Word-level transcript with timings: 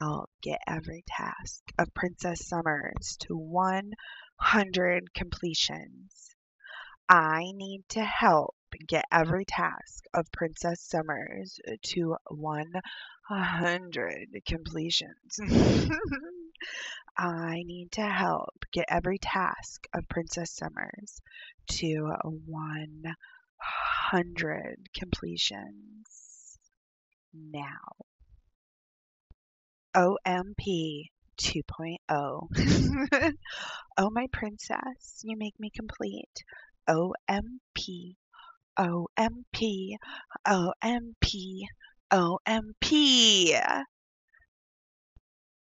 help 0.00 0.30
get 0.42 0.60
every 0.66 1.04
task 1.06 1.62
of 1.78 1.94
Princess 1.94 2.46
Summers 2.46 3.16
to 3.20 3.36
100 3.36 5.14
completions. 5.14 6.34
I 7.08 7.52
need 7.54 7.84
to 7.90 8.04
help 8.04 8.56
get 8.86 9.04
every 9.10 9.44
task 9.44 10.04
of 10.14 10.30
Princess 10.30 10.80
Summers 10.82 11.58
to 11.82 12.16
100 12.26 14.28
completions. 14.46 15.40
I 17.16 17.62
need 17.64 17.92
to 17.92 18.02
help 18.02 18.64
get 18.72 18.86
every 18.88 19.18
task 19.18 19.86
of 19.94 20.08
Princess 20.08 20.50
Summers 20.52 21.22
to 21.68 22.12
100 22.22 24.88
completions 24.94 26.58
now. 27.32 28.07
OMP 29.98 31.10
2.0. 31.38 31.98
oh, 33.98 34.10
my 34.10 34.26
princess, 34.32 35.22
you 35.24 35.36
make 35.36 35.58
me 35.58 35.70
complete. 35.74 36.44
OMP, 36.88 38.14
OMP, 38.78 39.96
OMP, 40.46 41.62
OMP. 42.12 43.60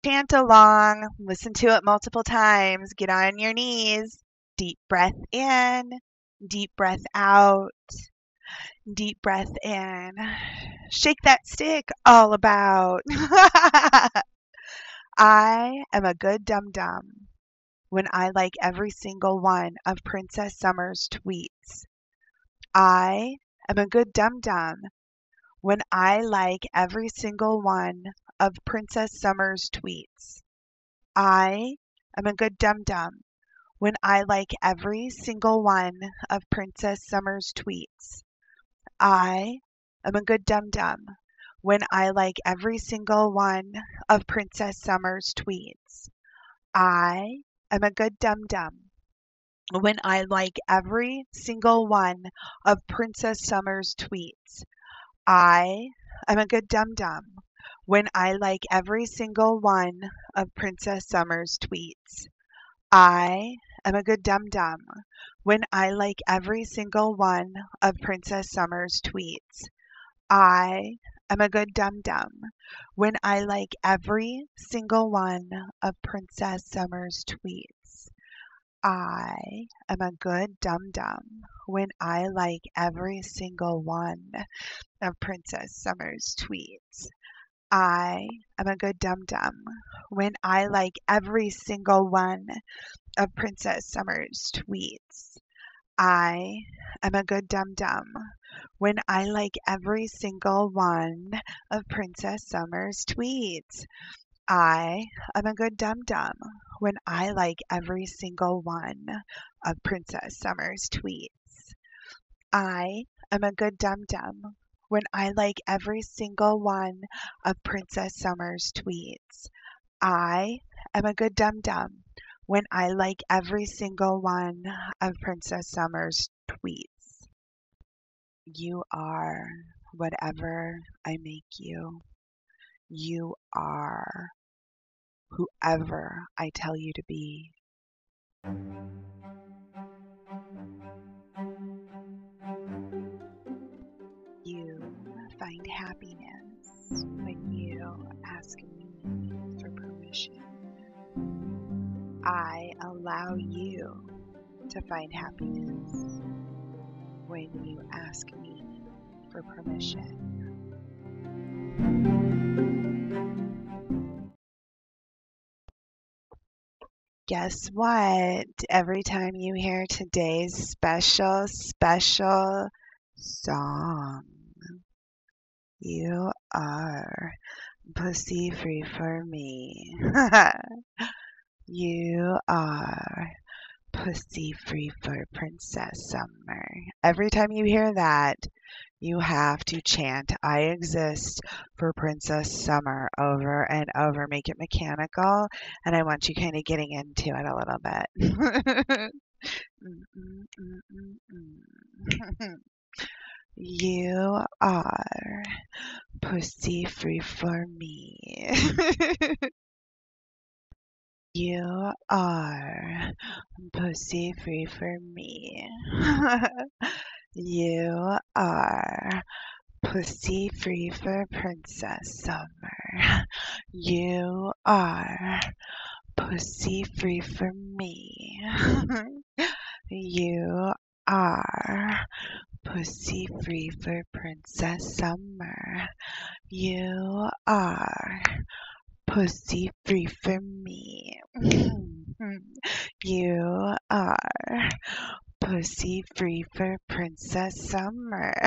Chant 0.04 0.32
along, 0.34 1.08
listen 1.18 1.54
to 1.54 1.68
it 1.68 1.82
multiple 1.82 2.22
times, 2.22 2.92
get 2.92 3.08
on 3.08 3.38
your 3.38 3.54
knees. 3.54 4.18
Deep 4.58 4.78
breath 4.90 5.16
in, 5.32 5.92
deep 6.46 6.72
breath 6.76 7.04
out. 7.14 7.72
Deep 8.94 9.22
breath 9.22 9.56
in. 9.62 10.12
Shake 10.90 11.20
that 11.22 11.46
stick 11.46 11.90
all 12.04 12.32
about. 12.32 13.02
I 15.16 15.84
am 15.92 16.04
a 16.04 16.14
good 16.14 16.44
dum 16.44 16.70
dum 16.72 17.28
when 17.90 18.06
I 18.10 18.30
like 18.30 18.54
every 18.60 18.90
single 18.90 19.38
one 19.38 19.76
of 19.84 20.02
Princess 20.02 20.58
Summer's 20.58 21.08
tweets. 21.08 21.84
I 22.74 23.36
am 23.68 23.78
a 23.78 23.86
good 23.86 24.12
dum 24.12 24.40
dum 24.40 24.82
when 25.60 25.82
I 25.92 26.22
like 26.22 26.66
every 26.74 27.10
single 27.10 27.60
one 27.60 28.04
of 28.40 28.56
Princess 28.64 29.20
Summer's 29.20 29.70
tweets. 29.70 30.42
I 31.14 31.76
am 32.16 32.26
a 32.26 32.34
good 32.34 32.56
dum 32.58 32.82
dum 32.82 33.24
when 33.78 33.94
I 34.02 34.22
like 34.22 34.54
every 34.62 35.10
single 35.10 35.62
one 35.62 36.00
of 36.28 36.48
Princess 36.50 37.06
Summer's 37.06 37.52
tweets. 37.54 38.22
I 39.02 39.60
am 40.04 40.14
a 40.14 40.22
good 40.22 40.44
dum 40.44 40.68
dum 40.68 41.06
when 41.62 41.80
I 41.90 42.10
like 42.10 42.36
every 42.44 42.76
single 42.76 43.32
one 43.32 43.72
of 44.10 44.26
Princess 44.26 44.78
Summer's 44.78 45.32
tweets. 45.32 46.10
I 46.74 47.38
am 47.70 47.82
a 47.82 47.90
good 47.90 48.18
dum 48.18 48.46
dum 48.46 48.90
when 49.72 49.96
I 50.04 50.24
like 50.24 50.58
every 50.68 51.24
single 51.32 51.86
one 51.86 52.24
of 52.66 52.86
Princess 52.88 53.42
Summer's 53.42 53.94
tweets. 53.94 54.64
I 55.26 55.88
am 56.28 56.38
a 56.38 56.46
good 56.46 56.68
dum 56.68 56.92
dum 56.94 57.24
when 57.86 58.06
I 58.14 58.34
like 58.34 58.66
every 58.70 59.06
single 59.06 59.60
one 59.60 60.10
of 60.36 60.54
Princess 60.54 61.08
Summer's 61.08 61.56
tweets. 61.58 62.26
I 62.92 63.56
am 63.82 63.94
a 63.94 64.02
good 64.02 64.22
dum 64.22 64.50
dum 64.50 64.80
when 65.42 65.62
I 65.72 65.90
like 65.90 66.20
every 66.28 66.64
single 66.64 67.14
one 67.14 67.54
of 67.80 67.96
Princess 68.02 68.50
Summer's 68.50 69.00
tweets. 69.00 69.64
I 70.28 70.98
am 71.30 71.40
a 71.40 71.48
good 71.48 71.72
dum 71.72 72.02
dum 72.02 72.28
when 72.94 73.14
I 73.22 73.40
like 73.40 73.74
every 73.82 74.46
single 74.58 75.10
one 75.10 75.48
of 75.82 75.94
Princess 76.02 76.66
Summer's 76.66 77.24
tweets. 77.24 78.10
I 78.84 79.66
am 79.88 80.02
a 80.02 80.12
good 80.12 80.60
dum 80.60 80.90
dum 80.92 81.44
when 81.66 81.88
I 82.00 82.28
like 82.28 82.62
every 82.76 83.22
single 83.22 83.82
one 83.82 84.32
of 85.00 85.20
Princess 85.20 85.74
Summer's 85.74 86.34
tweets. 86.38 87.08
I 87.70 88.26
am 88.58 88.66
a 88.66 88.76
good 88.76 88.98
dum 88.98 89.24
dum 89.26 89.64
when 90.10 90.32
I 90.42 90.66
like 90.66 90.98
every 91.08 91.48
single 91.50 92.06
one 92.06 92.46
of 93.18 93.34
Princess 93.34 93.86
Summer's 93.86 94.50
tweets. 94.54 95.38
I 95.98 96.64
am 97.02 97.14
a 97.14 97.24
good 97.24 97.48
dum 97.48 97.74
dum 97.74 98.06
when 98.78 98.96
I 99.08 99.24
like 99.24 99.56
every 99.66 100.06
single 100.06 100.70
one 100.70 101.32
of 101.70 101.88
Princess 101.88 102.46
Summer's 102.46 103.04
tweets. 103.04 103.84
I 104.48 105.06
am 105.34 105.46
a 105.46 105.54
good 105.54 105.76
dum 105.76 106.02
dum 106.06 106.32
when 106.78 106.94
I 107.06 107.32
like 107.32 107.58
every 107.70 108.06
single 108.06 108.62
one 108.62 109.06
of 109.64 109.82
Princess 109.82 110.38
Summer's 110.38 110.88
tweets. 110.90 111.74
I 112.52 113.04
am 113.30 113.44
a 113.44 113.52
good 113.52 113.76
dum 113.76 114.04
dum 114.08 114.56
when 114.88 115.02
I 115.12 115.30
like 115.30 115.60
every 115.68 116.02
single 116.02 116.60
one 116.60 117.02
of 117.44 117.62
Princess 117.62 118.16
Summer's 118.16 118.72
tweets. 118.72 119.48
I 120.00 120.60
am 120.94 121.04
a 121.04 121.14
good 121.14 121.34
dum 121.34 121.60
dum 121.60 122.04
when 122.50 122.64
I 122.72 122.88
like 122.88 123.22
every 123.30 123.64
single 123.64 124.20
one 124.20 124.64
of 125.00 125.14
Princess 125.22 125.68
Summer's 125.68 126.30
tweets. 126.50 127.28
You 128.44 128.82
are 128.90 129.46
whatever 129.92 130.80
I 131.06 131.18
make 131.22 131.44
you. 131.60 132.00
You 132.88 133.36
are 133.54 134.30
whoever 135.30 136.24
I 136.36 136.50
tell 136.52 136.76
you 136.76 136.92
to 136.94 137.04
be. 137.06 137.52
You 144.42 144.82
find 145.38 145.64
happiness 145.68 146.19
I 152.30 152.70
allow 152.82 153.34
you 153.34 154.08
to 154.68 154.80
find 154.82 155.12
happiness 155.12 156.22
when 157.26 157.50
you 157.64 157.82
ask 157.92 158.32
me 158.36 158.62
for 159.32 159.42
permission. 159.42 160.16
Guess 167.26 167.70
what? 167.72 168.46
Every 168.68 169.02
time 169.02 169.34
you 169.34 169.54
hear 169.54 169.86
today's 169.88 170.54
special, 170.54 171.48
special 171.48 172.68
song, 173.16 174.22
you 175.80 176.30
are 176.54 177.32
pussy 177.96 178.50
free 178.50 178.84
for 178.96 179.24
me. 179.24 179.96
You 181.72 182.36
are 182.48 183.30
pussy 183.92 184.50
free 184.50 184.90
for 185.04 185.24
Princess 185.32 186.10
Summer. 186.10 186.68
Every 187.00 187.30
time 187.30 187.52
you 187.52 187.64
hear 187.64 187.94
that, 187.94 188.38
you 188.98 189.20
have 189.20 189.64
to 189.66 189.80
chant 189.80 190.32
I 190.42 190.62
exist 190.62 191.42
for 191.76 191.92
Princess 191.92 192.64
Summer 192.64 193.08
over 193.16 193.70
and 193.70 193.88
over. 193.96 194.26
Make 194.28 194.48
it 194.48 194.58
mechanical, 194.58 195.46
and 195.84 195.94
I 195.94 196.02
want 196.02 196.28
you 196.28 196.34
kind 196.34 196.56
of 196.56 196.64
getting 196.64 196.90
into 196.90 197.38
it 197.38 197.46
a 197.46 197.54
little 197.54 197.78
bit. 197.84 199.12
you 203.54 204.40
are 204.60 205.44
pussy 206.20 206.84
free 206.84 207.20
for 207.20 207.64
me. 207.64 208.18
You 211.32 211.92
are 212.08 213.12
pussy 213.72 214.32
free 214.42 214.66
for 214.66 214.98
me. 215.00 215.68
you 217.34 218.16
are 218.34 219.22
pussy 219.82 220.48
free 220.48 220.90
for 220.90 221.26
Princess 221.32 222.22
Summer. 222.24 223.24
You 223.72 224.52
are 224.66 225.40
pussy 226.16 226.82
free 226.84 227.20
for 227.20 227.52
me. 227.52 228.40
you 229.88 230.72
are 231.06 232.06
pussy 232.64 233.28
free 233.44 233.70
for 233.70 234.02
Princess 234.12 234.96
Summer. 234.96 235.88
You 236.48 237.28
are 237.46 238.20
pussy 239.10 239.68
free 239.84 240.06
for 240.06 240.40
me. 240.40 241.20
you 243.04 243.74
are 243.90 244.16
pussy 245.40 246.04
free 246.16 246.44
for 246.54 246.76
Princess 246.88 247.68
Summer. 247.68 248.32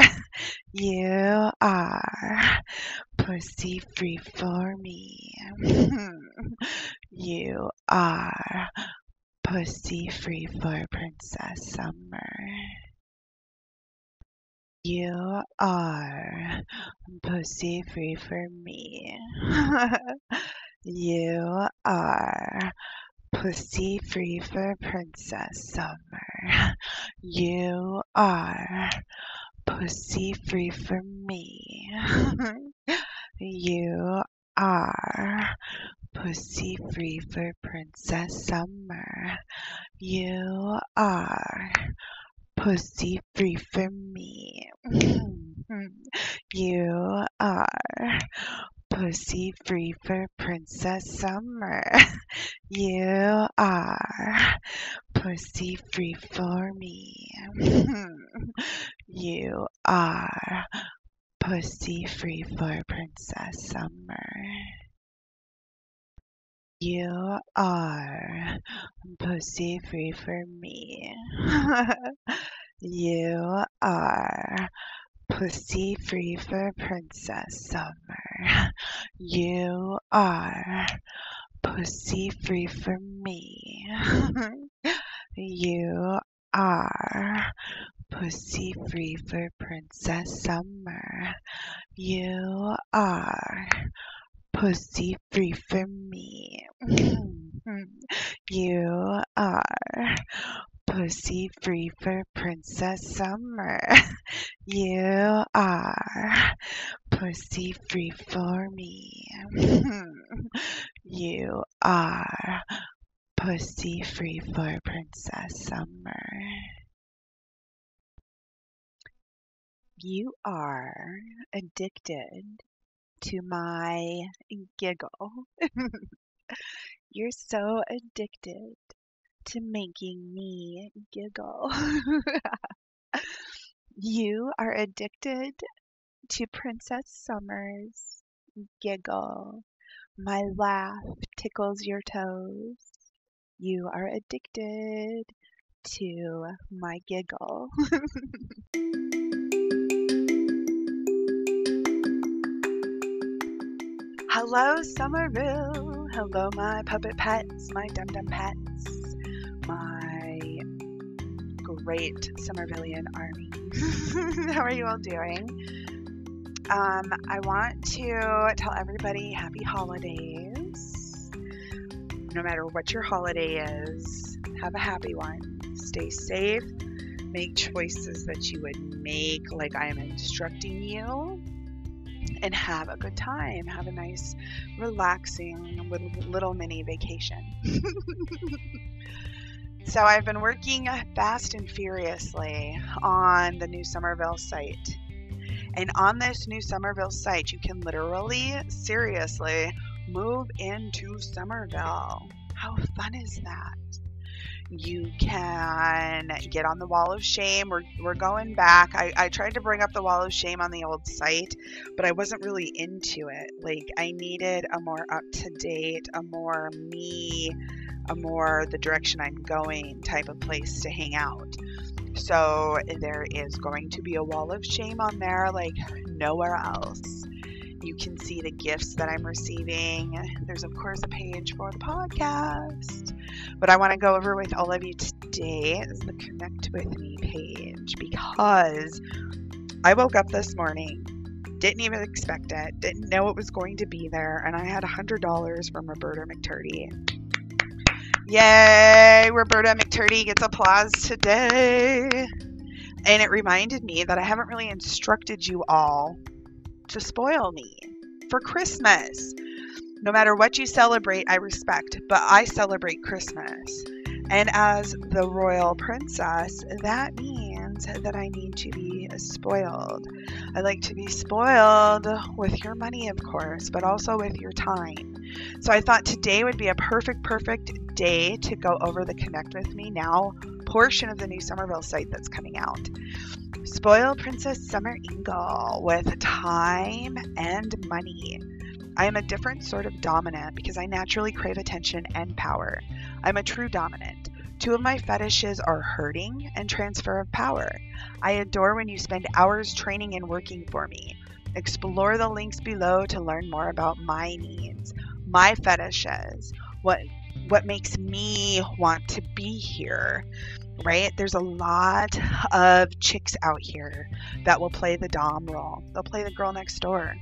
You 0.76 1.52
are 1.62 2.62
pussy 3.18 3.82
free 3.96 4.18
for 4.18 4.76
me. 4.78 5.36
You 7.12 7.70
are 7.88 8.70
pussy 9.44 10.10
free 10.10 10.48
for 10.48 10.86
Princess 10.90 11.74
Summer. 11.74 12.30
You 14.86 15.42
are 15.60 16.62
pussy 17.22 17.84
free 17.94 18.16
for 18.16 18.50
me. 18.50 19.18
you 20.84 21.68
are 21.86 22.72
pussy 23.32 24.00
free 24.00 24.40
for 24.40 24.76
Princess 24.82 25.72
Summer. 25.72 26.76
You 27.22 28.02
are 28.14 28.90
pussy 29.66 30.34
free 30.34 30.70
for 30.70 31.02
me. 31.02 31.90
you 33.40 34.22
are 34.58 35.50
pussy 36.14 36.78
free 36.94 37.20
for 37.20 37.54
Princess 37.64 38.46
Summer. 38.48 39.38
You 40.00 40.78
are 40.98 41.72
pussy 42.56 43.20
free 43.36 43.56
for 43.56 43.90
me. 43.90 44.70
you 46.54 47.26
are 47.40 47.68
pussy 48.90 49.54
free 49.66 49.94
for 50.06 50.28
Princess 50.38 51.20
Summer. 51.20 51.84
You 52.70 53.46
are 53.58 54.58
pussy 55.14 55.78
free 55.92 56.16
for 56.34 56.74
me. 56.74 57.30
you 59.08 59.68
are 59.86 60.66
pussy 61.40 62.06
free 62.06 62.44
for 62.58 62.82
Princess 62.88 63.70
Summer. 63.70 64.26
You 66.86 67.40
are 67.56 68.58
pussy 69.18 69.80
free 69.90 70.12
for 70.12 70.44
me. 70.46 71.16
you 72.82 73.64
are 73.82 74.70
pussy 75.30 75.96
free 75.96 76.36
for 76.36 76.74
Princess 76.78 77.70
Summer. 77.70 78.72
You 79.18 79.98
are 80.12 80.86
pussy 81.62 82.32
free 82.32 82.68
for 82.68 83.00
me. 83.00 83.88
you 85.38 86.20
are 86.54 87.46
pussy 88.12 88.74
free 88.92 89.16
for 89.30 89.50
Princess 89.58 90.44
Summer. 90.44 91.34
You 91.96 92.76
are 92.92 93.68
pussy 94.54 95.18
free 95.32 95.52
for 95.52 95.86
me. 95.88 96.66
you 98.50 99.22
are 99.36 100.16
pussy 100.88 101.50
free 101.62 101.92
for 102.02 102.24
Princess 102.36 103.16
Summer. 103.16 103.80
You 104.66 105.44
are 105.54 106.54
pussy 107.12 107.76
free 107.90 108.12
for 108.30 108.70
me. 108.70 109.28
you 111.04 111.64
are 111.82 112.62
pussy 113.36 114.02
free 114.04 114.40
for 114.56 114.80
Princess 114.86 115.66
Summer. 115.66 116.30
You 119.98 120.34
are 120.46 121.20
addicted 121.54 122.64
to 123.24 123.42
my 123.42 124.22
giggle. 124.78 125.48
You're 127.12 127.32
so 127.32 127.82
addicted 127.90 128.76
to 129.46 129.62
making 129.62 130.34
me 130.34 130.92
giggle. 131.14 131.72
you 133.96 134.52
are 134.58 134.74
addicted 134.74 135.54
to 136.30 136.48
Princess 136.48 137.06
Summer's 137.06 138.24
giggle. 138.82 139.64
My 140.18 140.42
laugh 140.58 141.06
tickles 141.38 141.82
your 141.82 142.02
toes. 142.02 142.76
You 143.58 143.90
are 143.94 144.08
addicted 144.08 145.24
to 145.96 146.46
my 146.70 147.00
giggle. 147.08 147.70
Hello, 154.46 154.82
Summerville. 154.84 156.10
Hello, 156.12 156.50
my 156.54 156.84
puppet 156.86 157.16
pets, 157.16 157.72
my 157.72 157.88
dum 157.88 158.08
dum 158.08 158.26
pets, 158.26 159.16
my 159.66 160.60
great 161.64 162.30
Summervillian 162.40 163.06
army. 163.16 163.50
How 164.54 164.64
are 164.64 164.74
you 164.74 164.86
all 164.86 164.98
doing? 164.98 165.48
Um, 166.70 167.14
I 167.30 167.40
want 167.44 167.86
to 167.94 168.54
tell 168.58 168.74
everybody 168.74 169.32
happy 169.32 169.64
holidays. 169.64 171.32
No 172.34 172.44
matter 172.44 172.66
what 172.66 172.92
your 172.92 173.02
holiday 173.02 173.66
is, 173.66 174.38
have 174.60 174.76
a 174.76 174.80
happy 174.80 175.16
one. 175.16 175.62
Stay 175.76 176.10
safe. 176.10 176.64
Make 177.28 177.56
choices 177.56 178.26
that 178.26 178.52
you 178.52 178.62
would 178.64 179.02
make, 179.02 179.54
like 179.54 179.78
I 179.78 179.88
am 179.88 180.00
instructing 180.00 180.84
you 180.84 181.42
and 182.42 182.54
have 182.54 182.90
a 182.90 182.98
good 182.98 183.16
time. 183.16 183.66
Have 183.68 183.88
a 183.88 183.92
nice, 183.92 184.36
relaxing 184.80 185.90
little 186.28 186.54
mini 186.54 186.84
vacation. 186.84 187.46
so, 189.86 190.02
I've 190.02 190.26
been 190.26 190.42
working 190.42 190.88
fast 191.16 191.54
and 191.54 191.70
furiously 191.70 192.80
on 193.02 193.60
the 193.60 193.68
new 193.68 193.84
Summerville 193.84 194.38
site. 194.38 194.98
And 195.76 195.90
on 195.96 196.20
this 196.20 196.48
new 196.48 196.62
Summerville 196.62 197.12
site, 197.12 197.52
you 197.52 197.60
can 197.60 197.82
literally, 197.82 198.54
seriously, 198.68 199.74
move 200.08 200.48
into 200.60 201.18
Summerville. 201.20 202.30
How 202.54 202.76
fun 202.96 203.16
is 203.16 203.40
that? 203.44 204.03
You 204.70 205.12
can 205.20 206.30
get 206.50 206.66
on 206.66 206.80
the 206.80 206.88
wall 206.88 207.12
of 207.12 207.24
shame. 207.24 207.70
We're, 207.70 207.84
we're 208.02 208.16
going 208.16 208.56
back. 208.56 208.96
I, 208.96 209.14
I 209.16 209.30
tried 209.30 209.54
to 209.56 209.62
bring 209.62 209.82
up 209.82 209.92
the 209.94 210.04
wall 210.04 210.24
of 210.24 210.34
shame 210.34 210.62
on 210.62 210.72
the 210.72 210.84
old 210.84 211.08
site, 211.08 211.56
but 211.96 212.06
I 212.06 212.12
wasn't 212.12 212.44
really 212.44 212.72
into 212.74 213.28
it. 213.30 213.52
Like, 213.62 213.88
I 213.98 214.12
needed 214.12 214.66
a 214.72 214.80
more 214.80 215.06
up 215.12 215.24
to 215.32 215.50
date, 215.60 216.08
a 216.14 216.24
more 216.24 216.72
me, 216.74 217.52
a 218.10 218.16
more 218.16 218.66
the 218.70 218.78
direction 218.78 219.22
I'm 219.22 219.36
going 219.36 220.02
type 220.02 220.30
of 220.30 220.40
place 220.40 220.82
to 220.82 220.90
hang 220.90 221.16
out. 221.16 221.56
So, 222.16 222.80
there 223.00 223.26
is 223.30 223.56
going 223.56 223.90
to 223.92 224.02
be 224.02 224.16
a 224.16 224.24
wall 224.24 224.52
of 224.52 224.66
shame 224.66 225.00
on 225.00 225.20
there 225.20 225.52
like 225.52 225.74
nowhere 226.08 226.56
else. 226.56 227.28
You 227.84 227.96
can 227.96 228.18
see 228.18 228.40
the 228.40 228.50
gifts 228.50 228.96
that 228.96 229.10
I'm 229.10 229.26
receiving. 229.26 230.18
There's, 230.48 230.64
of 230.64 230.74
course, 230.74 231.02
a 231.04 231.08
page 231.10 231.54
for 231.58 231.70
the 231.70 231.80
podcast. 231.80 233.14
But 233.60 233.70
I 233.70 233.76
want 233.76 233.92
to 233.92 233.98
go 233.98 234.16
over 234.16 234.38
with 234.38 234.56
all 234.56 234.72
of 234.72 234.86
you 234.86 234.94
today 234.94 235.84
is 235.86 236.00
the 236.00 236.14
Connect 236.14 236.70
With 236.72 236.98
Me 236.98 237.18
page 237.22 237.96
because 238.00 239.02
I 239.84 239.96
woke 239.96 240.16
up 240.16 240.30
this 240.30 240.56
morning, 240.56 241.04
didn't 241.58 241.82
even 241.82 242.02
expect 242.02 242.54
it, 242.54 242.80
didn't 242.80 243.10
know 243.10 243.28
it 243.28 243.36
was 243.36 243.50
going 243.50 243.76
to 243.78 243.86
be 243.86 244.08
there, 244.08 244.42
and 244.48 244.56
I 244.56 244.64
had 244.64 244.84
$100 244.84 245.72
from 245.72 245.86
Roberta 245.86 246.22
McTurdy. 246.22 246.90
Yay! 248.30 249.30
Roberta 249.30 249.76
McTurdy 249.76 250.24
gets 250.24 250.42
applause 250.42 250.94
today. 250.94 252.28
And 253.06 253.22
it 253.22 253.30
reminded 253.30 253.84
me 253.84 254.06
that 254.06 254.18
I 254.18 254.24
haven't 254.24 254.48
really 254.48 254.70
instructed 254.70 255.46
you 255.46 255.66
all 255.68 256.18
to 256.90 257.00
spoil 257.00 257.52
me 257.52 257.76
for 258.30 258.40
Christmas. 258.40 259.34
No 260.02 260.12
matter 260.12 260.36
what 260.36 260.58
you 260.58 260.66
celebrate, 260.66 261.26
I 261.30 261.38
respect, 261.38 262.00
but 262.10 262.22
I 262.22 262.46
celebrate 262.46 263.04
Christmas. 263.04 263.84
And 264.30 264.50
as 264.54 264.92
the 264.92 265.30
royal 265.30 265.76
princess, 265.76 266.64
that 266.82 267.16
means 267.18 267.86
that 267.86 268.16
I 268.16 268.30
need 268.30 268.56
to 268.58 268.70
be 268.72 269.10
spoiled. 269.18 270.08
I 270.56 270.62
like 270.62 270.82
to 270.82 270.96
be 270.96 271.08
spoiled 271.08 272.08
with 272.38 272.64
your 272.64 272.76
money, 272.76 273.10
of 273.10 273.22
course, 273.24 273.70
but 273.70 273.84
also 273.84 274.18
with 274.18 274.38
your 274.38 274.52
time. 274.52 275.16
So 275.62 275.72
I 275.72 275.82
thought 275.82 276.06
today 276.06 276.44
would 276.44 276.58
be 276.58 276.68
a 276.68 276.76
perfect, 276.76 277.24
perfect 277.24 277.96
day 277.96 278.38
to 278.38 278.56
go 278.56 278.78
over 278.82 279.06
the 279.06 279.14
Connect 279.14 279.54
With 279.54 279.74
Me 279.76 279.90
Now 279.90 280.34
portion 280.66 281.10
of 281.10 281.18
the 281.18 281.28
new 281.28 281.40
Summerville 281.40 281.84
site 281.84 282.10
that's 282.10 282.30
coming 282.30 282.58
out. 282.58 282.90
Spoil 283.66 284.14
Princess 284.16 284.68
Summer 284.68 284.98
Ingle 285.10 285.80
with 285.84 286.20
time 286.20 287.16
and 287.38 287.74
money. 287.88 288.42
I 288.98 289.06
am 289.06 289.16
a 289.16 289.22
different 289.22 289.64
sort 289.64 289.86
of 289.86 290.02
dominant 290.02 290.54
because 290.54 290.78
I 290.78 290.86
naturally 290.86 291.32
crave 291.32 291.58
attention 291.58 292.06
and 292.14 292.36
power. 292.36 292.82
I'm 293.24 293.38
a 293.38 293.44
true 293.44 293.70
dominant. 293.70 294.30
Two 294.60 294.74
of 294.74 294.82
my 294.82 294.98
fetishes 294.98 295.62
are 295.62 295.80
hurting 295.80 296.52
and 296.58 296.70
transfer 296.70 297.20
of 297.20 297.32
power. 297.32 297.72
I 298.22 298.32
adore 298.32 298.76
when 298.76 298.90
you 298.90 298.98
spend 298.98 299.28
hours 299.34 299.74
training 299.74 300.16
and 300.16 300.28
working 300.28 300.66
for 300.70 300.86
me. 300.90 301.16
Explore 301.56 302.18
the 302.18 302.28
links 302.28 302.60
below 302.60 303.06
to 303.06 303.22
learn 303.22 303.50
more 303.50 303.70
about 303.70 303.98
my 303.98 304.36
needs, 304.36 304.94
my 305.26 305.56
fetishes, 305.56 306.52
what 306.82 307.00
what 307.48 307.66
makes 307.66 307.98
me 307.98 308.62
want 308.78 309.08
to 309.08 309.22
be 309.36 309.58
here. 309.58 310.26
Right? 310.84 311.12
There's 311.16 311.34
a 311.34 311.40
lot 311.40 312.18
of 312.52 313.00
chicks 313.00 313.36
out 313.42 313.62
here 313.62 314.10
that 314.46 314.60
will 314.60 314.70
play 314.70 314.96
the 314.96 315.08
dom 315.08 315.46
role. 315.46 315.84
They'll 315.94 316.04
play 316.04 316.24
the 316.24 316.32
girl 316.32 316.52
next 316.52 316.80
door. 316.80 317.16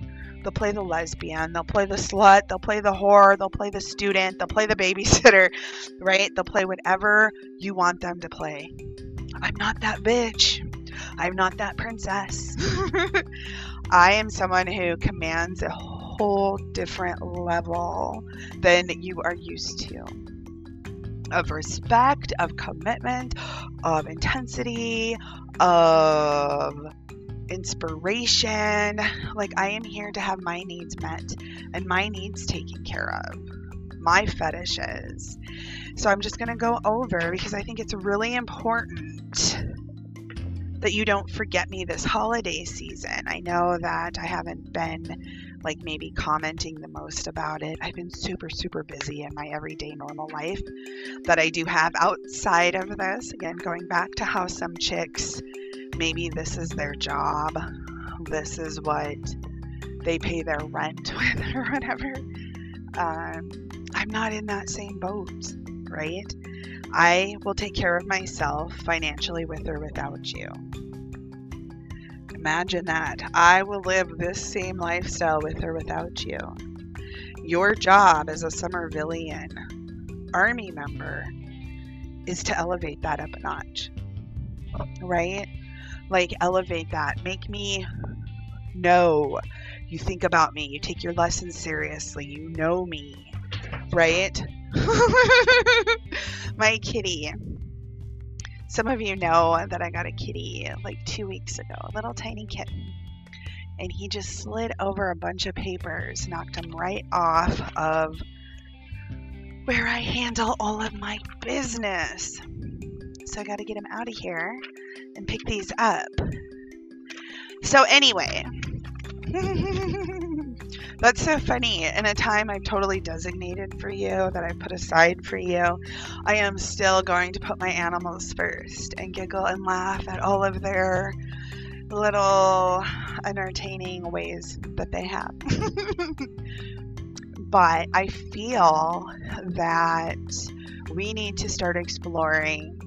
They'll 0.44 0.52
play 0.52 0.72
the 0.72 0.82
lesbian, 0.82 1.54
they'll 1.54 1.64
play 1.64 1.86
the 1.86 1.96
slut, 1.96 2.48
they'll 2.48 2.58
play 2.58 2.80
the 2.80 2.92
whore, 2.92 3.38
they'll 3.38 3.52
play 3.52 3.70
the 3.70 3.82
student, 3.82 4.40
they'll 4.40 4.48
play 4.48 4.66
the 4.66 4.76
babysitter, 4.76 5.52
right? 6.00 6.32
They'll 6.34 6.44
play 6.44 6.66
whatever 6.66 7.32
you 7.60 7.76
want 7.76 8.02
them 8.02 8.20
to 8.22 8.30
play. 8.30 8.74
I'm 9.40 9.56
not 9.56 9.82
that 9.82 10.00
bitch. 10.00 10.68
I'm 11.18 11.36
not 11.36 11.58
that 11.58 11.78
princess. 11.78 12.56
I 13.92 14.14
am 14.14 14.30
someone 14.30 14.68
who 14.68 14.98
commands 14.98 15.62
a 15.62 15.70
whole 15.70 16.58
different 16.58 17.22
level 17.22 18.24
than 18.60 18.90
you 19.02 19.22
are 19.22 19.36
used 19.36 19.80
to 19.90 20.06
of 21.32 21.52
respect, 21.52 22.34
of 22.40 22.56
commitment, 22.56 23.36
of 23.84 24.08
intensity, 24.08 25.16
of 25.60 26.74
inspiration. 27.50 29.00
Like, 29.36 29.54
I 29.58 29.72
am 29.72 29.84
here 29.84 30.12
to 30.12 30.20
have 30.20 30.42
my 30.42 30.64
needs 30.64 31.00
met 31.02 31.34
and 31.74 31.86
my 31.86 32.08
needs 32.08 32.46
taken 32.46 32.84
care 32.84 33.22
of, 33.26 33.40
my 34.00 34.26
fetishes. 34.26 35.38
So, 35.96 36.10
I'm 36.10 36.22
just 36.22 36.38
going 36.38 36.50
to 36.50 36.56
go 36.56 36.80
over 36.86 37.32
because 37.32 37.54
I 37.54 37.62
think 37.64 37.80
it's 37.80 37.94
really 37.94 38.36
important 38.36 39.58
that 40.82 40.94
you 40.94 41.06
don't 41.06 41.30
forget 41.30 41.70
me 41.70 41.86
this 41.86 42.04
holiday 42.04 42.66
season. 42.66 43.28
I 43.28 43.40
know 43.40 43.78
that 43.80 44.18
I 44.20 44.26
haven't 44.26 44.74
been 44.74 45.51
like 45.64 45.82
maybe 45.84 46.12
commenting 46.12 46.80
the 46.80 46.88
most 46.88 47.28
about 47.28 47.64
it. 47.64 47.80
I've 47.82 47.96
been 47.96 48.10
super, 48.10 48.50
super 48.50 48.84
busy 48.84 49.24
in 49.24 49.34
my 49.34 49.48
everyday 49.48 49.96
normal 49.96 50.30
life 50.32 50.62
that 51.26 51.40
I 51.40 51.50
do 51.50 51.66
have 51.66 51.94
outside 51.96 52.76
of 52.76 52.98
this. 52.98 53.32
Again, 53.32 53.58
going 53.58 53.88
back 53.88 54.12
to 54.16 54.26
how 54.26 54.48
some 54.48 54.76
chicks 54.78 55.42
maybe 55.98 56.30
this 56.30 56.58
is 56.58 56.70
their 56.70 56.94
job, 56.94 57.54
this 58.22 58.58
is 58.58 58.80
what 58.82 59.18
they 60.04 60.18
pay 60.18 60.42
their 60.42 60.60
rent 60.70 61.14
with, 61.18 61.56
or 61.56 61.64
whatever. 61.72 62.14
Um, 62.98 63.50
I'm 63.94 64.10
not 64.10 64.34
in 64.34 64.48
that 64.48 64.70
same 64.70 65.00
boat, 65.00 65.54
right? 65.90 66.34
I 66.94 67.38
will 67.44 67.54
take 67.54 67.74
care 67.74 67.96
of 67.96 68.06
myself 68.06 68.74
financially 68.78 69.46
with 69.46 69.68
or 69.68 69.80
without 69.80 70.32
you. 70.34 70.48
Imagine 72.42 72.86
that. 72.86 73.22
I 73.34 73.64
will 73.64 73.82
live 73.82 74.18
this 74.18 74.44
same 74.44 74.78
lifestyle 74.78 75.40
with 75.42 75.64
or 75.64 75.74
without 75.74 76.26
you. 76.26 76.40
Your 77.44 77.74
job 77.76 78.30
as 78.30 78.44
a 78.44 78.48
Somervillian 78.48 80.32
army 80.34 80.72
member 80.72 81.26
is 82.26 82.44
to 82.44 82.58
elevate 82.58 83.02
that 83.04 83.20
up 83.20 83.30
a 83.34 83.40
notch, 83.40 83.92
right? 85.02 85.48
like 86.12 86.34
elevate 86.42 86.92
that. 86.92 87.24
Make 87.24 87.50
me 87.50 87.88
know 88.76 89.40
you 89.88 89.98
think 89.98 90.24
about 90.24 90.54
me. 90.54 90.68
You 90.68 90.80
take 90.80 91.04
your 91.04 91.14
lessons 91.14 91.58
seriously. 91.58 92.26
You 92.26 92.50
know 92.50 92.86
me. 92.86 93.16
Right? 93.92 94.40
My 96.58 96.78
kitty 96.82 97.34
some 98.72 98.88
of 98.88 99.02
you 99.02 99.18
know 99.18 99.66
that 99.70 99.82
i 99.82 99.90
got 99.90 100.06
a 100.06 100.12
kitty 100.14 100.72
like 100.86 101.04
two 101.06 101.28
weeks 101.28 101.60
ago 101.60 101.76
a 101.82 101.92
little 101.94 102.14
tiny 102.14 102.46
kitten. 102.46 102.94
And 103.80 103.92
he 103.92 104.08
just 104.08 104.30
slid 104.30 104.72
over 104.80 105.10
a 105.10 105.16
bunch 105.16 105.46
of 105.46 105.56
papers 105.56 106.28
knocked 106.28 106.56
him 106.56 106.72
right 106.72 107.04
off 107.12 107.60
of 107.76 108.16
where 109.66 109.88
i 109.88 109.98
handle 109.98 110.56
all 110.60 110.82
of 110.82 110.94
my 110.94 111.18
business. 111.42 112.40
So 113.26 113.42
i 113.42 113.44
got 113.44 113.58
to 113.58 113.66
get 113.66 113.76
him 113.76 113.88
out 113.92 114.08
of 114.08 114.16
here 114.16 114.58
and 115.16 115.28
pick 115.28 115.44
these 115.46 115.74
up. 115.78 116.08
So, 117.64 117.84
anyway, 117.84 118.44
that's 121.02 121.24
so 121.24 121.40
funny. 121.40 121.86
In 121.86 122.06
a 122.06 122.14
time 122.14 122.50
I've 122.50 122.64
totally 122.64 123.00
designated 123.00 123.82
for 123.82 123.90
you, 123.90 124.30
that 124.32 124.44
I 124.44 124.54
put 124.54 124.72
aside 124.72 125.26
for 125.26 125.38
you, 125.38 125.80
I 126.26 126.36
am 126.36 126.60
still 126.60 127.02
going 127.02 127.34
to 127.34 127.40
put 127.40 127.60
my 127.60 127.70
animals 127.70 128.32
first 128.34 128.94
and 128.98 129.12
giggle 129.12 129.46
and 129.46 129.66
laugh 129.66 130.08
at 130.08 130.20
all 130.20 130.44
of 130.44 130.62
their 130.62 131.14
little 131.90 132.84
entertaining 133.26 134.12
ways 134.12 134.60
that 134.76 134.92
they 134.92 135.08
have. 135.08 135.34
but 137.50 137.88
I 137.94 138.08
feel 138.08 139.08
that 139.56 140.18
we 140.94 141.14
need 141.14 141.38
to 141.38 141.50
start 141.50 141.78
exploring 141.78 142.78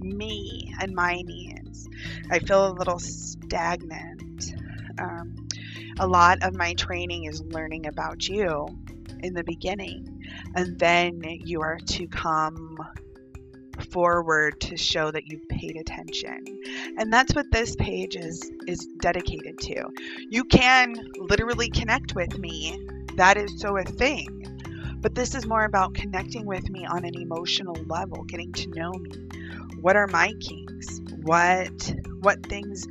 me 0.00 0.74
and 0.80 0.94
my 0.94 1.20
needs. 1.22 1.88
I 2.30 2.38
feel 2.38 2.68
a 2.68 2.72
little 2.72 2.98
stagnant. 2.98 4.54
Um, 4.98 5.41
a 5.98 6.06
lot 6.06 6.42
of 6.42 6.54
my 6.54 6.74
training 6.74 7.24
is 7.24 7.42
learning 7.42 7.86
about 7.86 8.28
you 8.28 8.66
in 9.20 9.34
the 9.34 9.44
beginning, 9.44 10.24
and 10.54 10.78
then 10.78 11.22
you 11.22 11.60
are 11.60 11.78
to 11.78 12.06
come 12.08 12.78
forward 13.90 14.60
to 14.60 14.76
show 14.76 15.10
that 15.10 15.26
you've 15.26 15.48
paid 15.48 15.76
attention. 15.76 16.44
And 16.98 17.12
that's 17.12 17.34
what 17.34 17.50
this 17.50 17.76
page 17.76 18.16
is 18.16 18.50
is 18.66 18.86
dedicated 19.00 19.58
to. 19.58 19.84
You 20.28 20.44
can 20.44 20.94
literally 21.18 21.70
connect 21.70 22.14
with 22.14 22.38
me. 22.38 22.86
That 23.16 23.36
is 23.36 23.60
so 23.60 23.76
a 23.76 23.84
thing. 23.84 24.38
But 25.00 25.14
this 25.14 25.34
is 25.34 25.46
more 25.46 25.64
about 25.64 25.94
connecting 25.94 26.46
with 26.46 26.70
me 26.70 26.86
on 26.86 27.04
an 27.04 27.16
emotional 27.16 27.74
level, 27.86 28.22
getting 28.24 28.52
to 28.52 28.70
know 28.70 28.92
me, 28.92 29.28
what 29.80 29.96
are 29.96 30.06
my 30.06 30.32
kinks? 30.40 31.00
What 31.22 31.94
what 32.20 32.46
things 32.46 32.86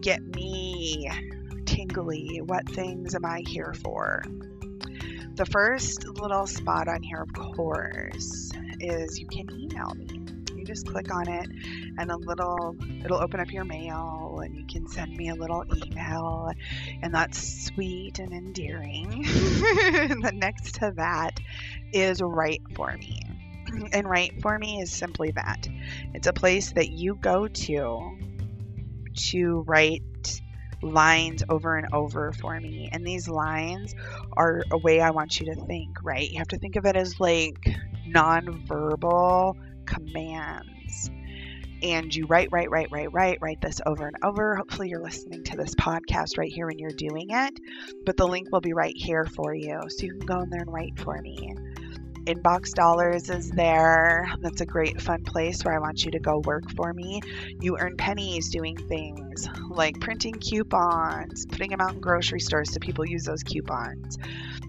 get 0.00 0.22
me 0.22 1.10
What 1.96 2.68
things 2.68 3.14
am 3.14 3.24
I 3.24 3.42
here 3.46 3.72
for? 3.72 4.22
The 5.34 5.46
first 5.46 6.06
little 6.06 6.46
spot 6.46 6.88
on 6.88 7.02
here, 7.02 7.22
of 7.22 7.32
course, 7.32 8.52
is 8.80 9.18
you 9.18 9.26
can 9.26 9.50
email 9.50 9.94
me. 9.94 10.06
You 10.54 10.64
just 10.66 10.86
click 10.86 11.10
on 11.10 11.26
it, 11.26 11.48
and 11.96 12.10
a 12.10 12.16
little 12.18 12.76
it'll 13.02 13.22
open 13.22 13.40
up 13.40 13.50
your 13.50 13.64
mail, 13.64 14.42
and 14.44 14.54
you 14.54 14.66
can 14.66 14.86
send 14.86 15.16
me 15.16 15.30
a 15.30 15.34
little 15.34 15.64
email, 15.86 16.50
and 17.02 17.14
that's 17.14 17.64
sweet 17.64 18.18
and 18.18 18.34
endearing. 18.34 19.22
the 19.22 20.32
next 20.34 20.74
to 20.76 20.92
that 20.96 21.40
is 21.94 22.20
write 22.20 22.60
for 22.74 22.94
me 22.98 23.22
and 23.92 24.06
write 24.06 24.42
for 24.42 24.58
me 24.58 24.82
is 24.82 24.92
simply 24.92 25.30
that 25.30 25.66
it's 26.12 26.26
a 26.26 26.34
place 26.34 26.72
that 26.72 26.90
you 26.90 27.14
go 27.14 27.48
to 27.48 28.18
to 29.14 29.64
write 29.66 30.02
lines 30.92 31.42
over 31.48 31.76
and 31.76 31.88
over 31.92 32.32
for 32.32 32.58
me. 32.58 32.88
And 32.92 33.06
these 33.06 33.28
lines 33.28 33.94
are 34.32 34.62
a 34.70 34.78
way 34.78 35.00
I 35.00 35.10
want 35.10 35.40
you 35.40 35.46
to 35.54 35.66
think, 35.66 36.02
right? 36.02 36.28
You 36.28 36.38
have 36.38 36.48
to 36.48 36.58
think 36.58 36.76
of 36.76 36.86
it 36.86 36.96
as 36.96 37.20
like 37.20 37.58
nonverbal 38.08 39.56
commands. 39.86 41.10
And 41.82 42.14
you 42.14 42.26
write, 42.26 42.48
write, 42.52 42.70
write, 42.70 42.90
write, 42.90 43.12
write, 43.12 43.38
write 43.42 43.60
this 43.60 43.82
over 43.84 44.06
and 44.06 44.16
over. 44.24 44.56
Hopefully, 44.56 44.88
you're 44.88 45.02
listening 45.02 45.44
to 45.44 45.56
this 45.58 45.74
podcast 45.74 46.38
right 46.38 46.50
here 46.50 46.66
when 46.66 46.78
you're 46.78 46.90
doing 46.90 47.28
it. 47.30 47.60
But 48.06 48.16
the 48.16 48.26
link 48.26 48.50
will 48.50 48.62
be 48.62 48.72
right 48.72 48.96
here 48.96 49.26
for 49.26 49.54
you. 49.54 49.82
So 49.88 50.06
you 50.06 50.12
can 50.12 50.26
go 50.26 50.40
in 50.40 50.48
there 50.48 50.62
and 50.62 50.72
write 50.72 50.98
for 50.98 51.20
me. 51.20 51.54
Inbox 52.26 52.72
Dollars 52.72 53.30
is 53.30 53.52
there. 53.52 54.28
That's 54.40 54.60
a 54.60 54.66
great 54.66 55.00
fun 55.00 55.22
place 55.22 55.64
where 55.64 55.74
I 55.74 55.78
want 55.78 56.04
you 56.04 56.10
to 56.10 56.18
go 56.18 56.40
work 56.40 56.68
for 56.72 56.92
me. 56.92 57.20
You 57.60 57.78
earn 57.78 57.96
pennies 57.96 58.50
doing 58.50 58.76
things 58.76 59.48
like 59.70 60.00
printing 60.00 60.34
coupons, 60.34 61.46
putting 61.46 61.70
them 61.70 61.80
out 61.80 61.94
in 61.94 62.00
grocery 62.00 62.40
stores 62.40 62.72
so 62.72 62.80
people 62.80 63.06
use 63.06 63.22
those 63.22 63.44
coupons, 63.44 64.18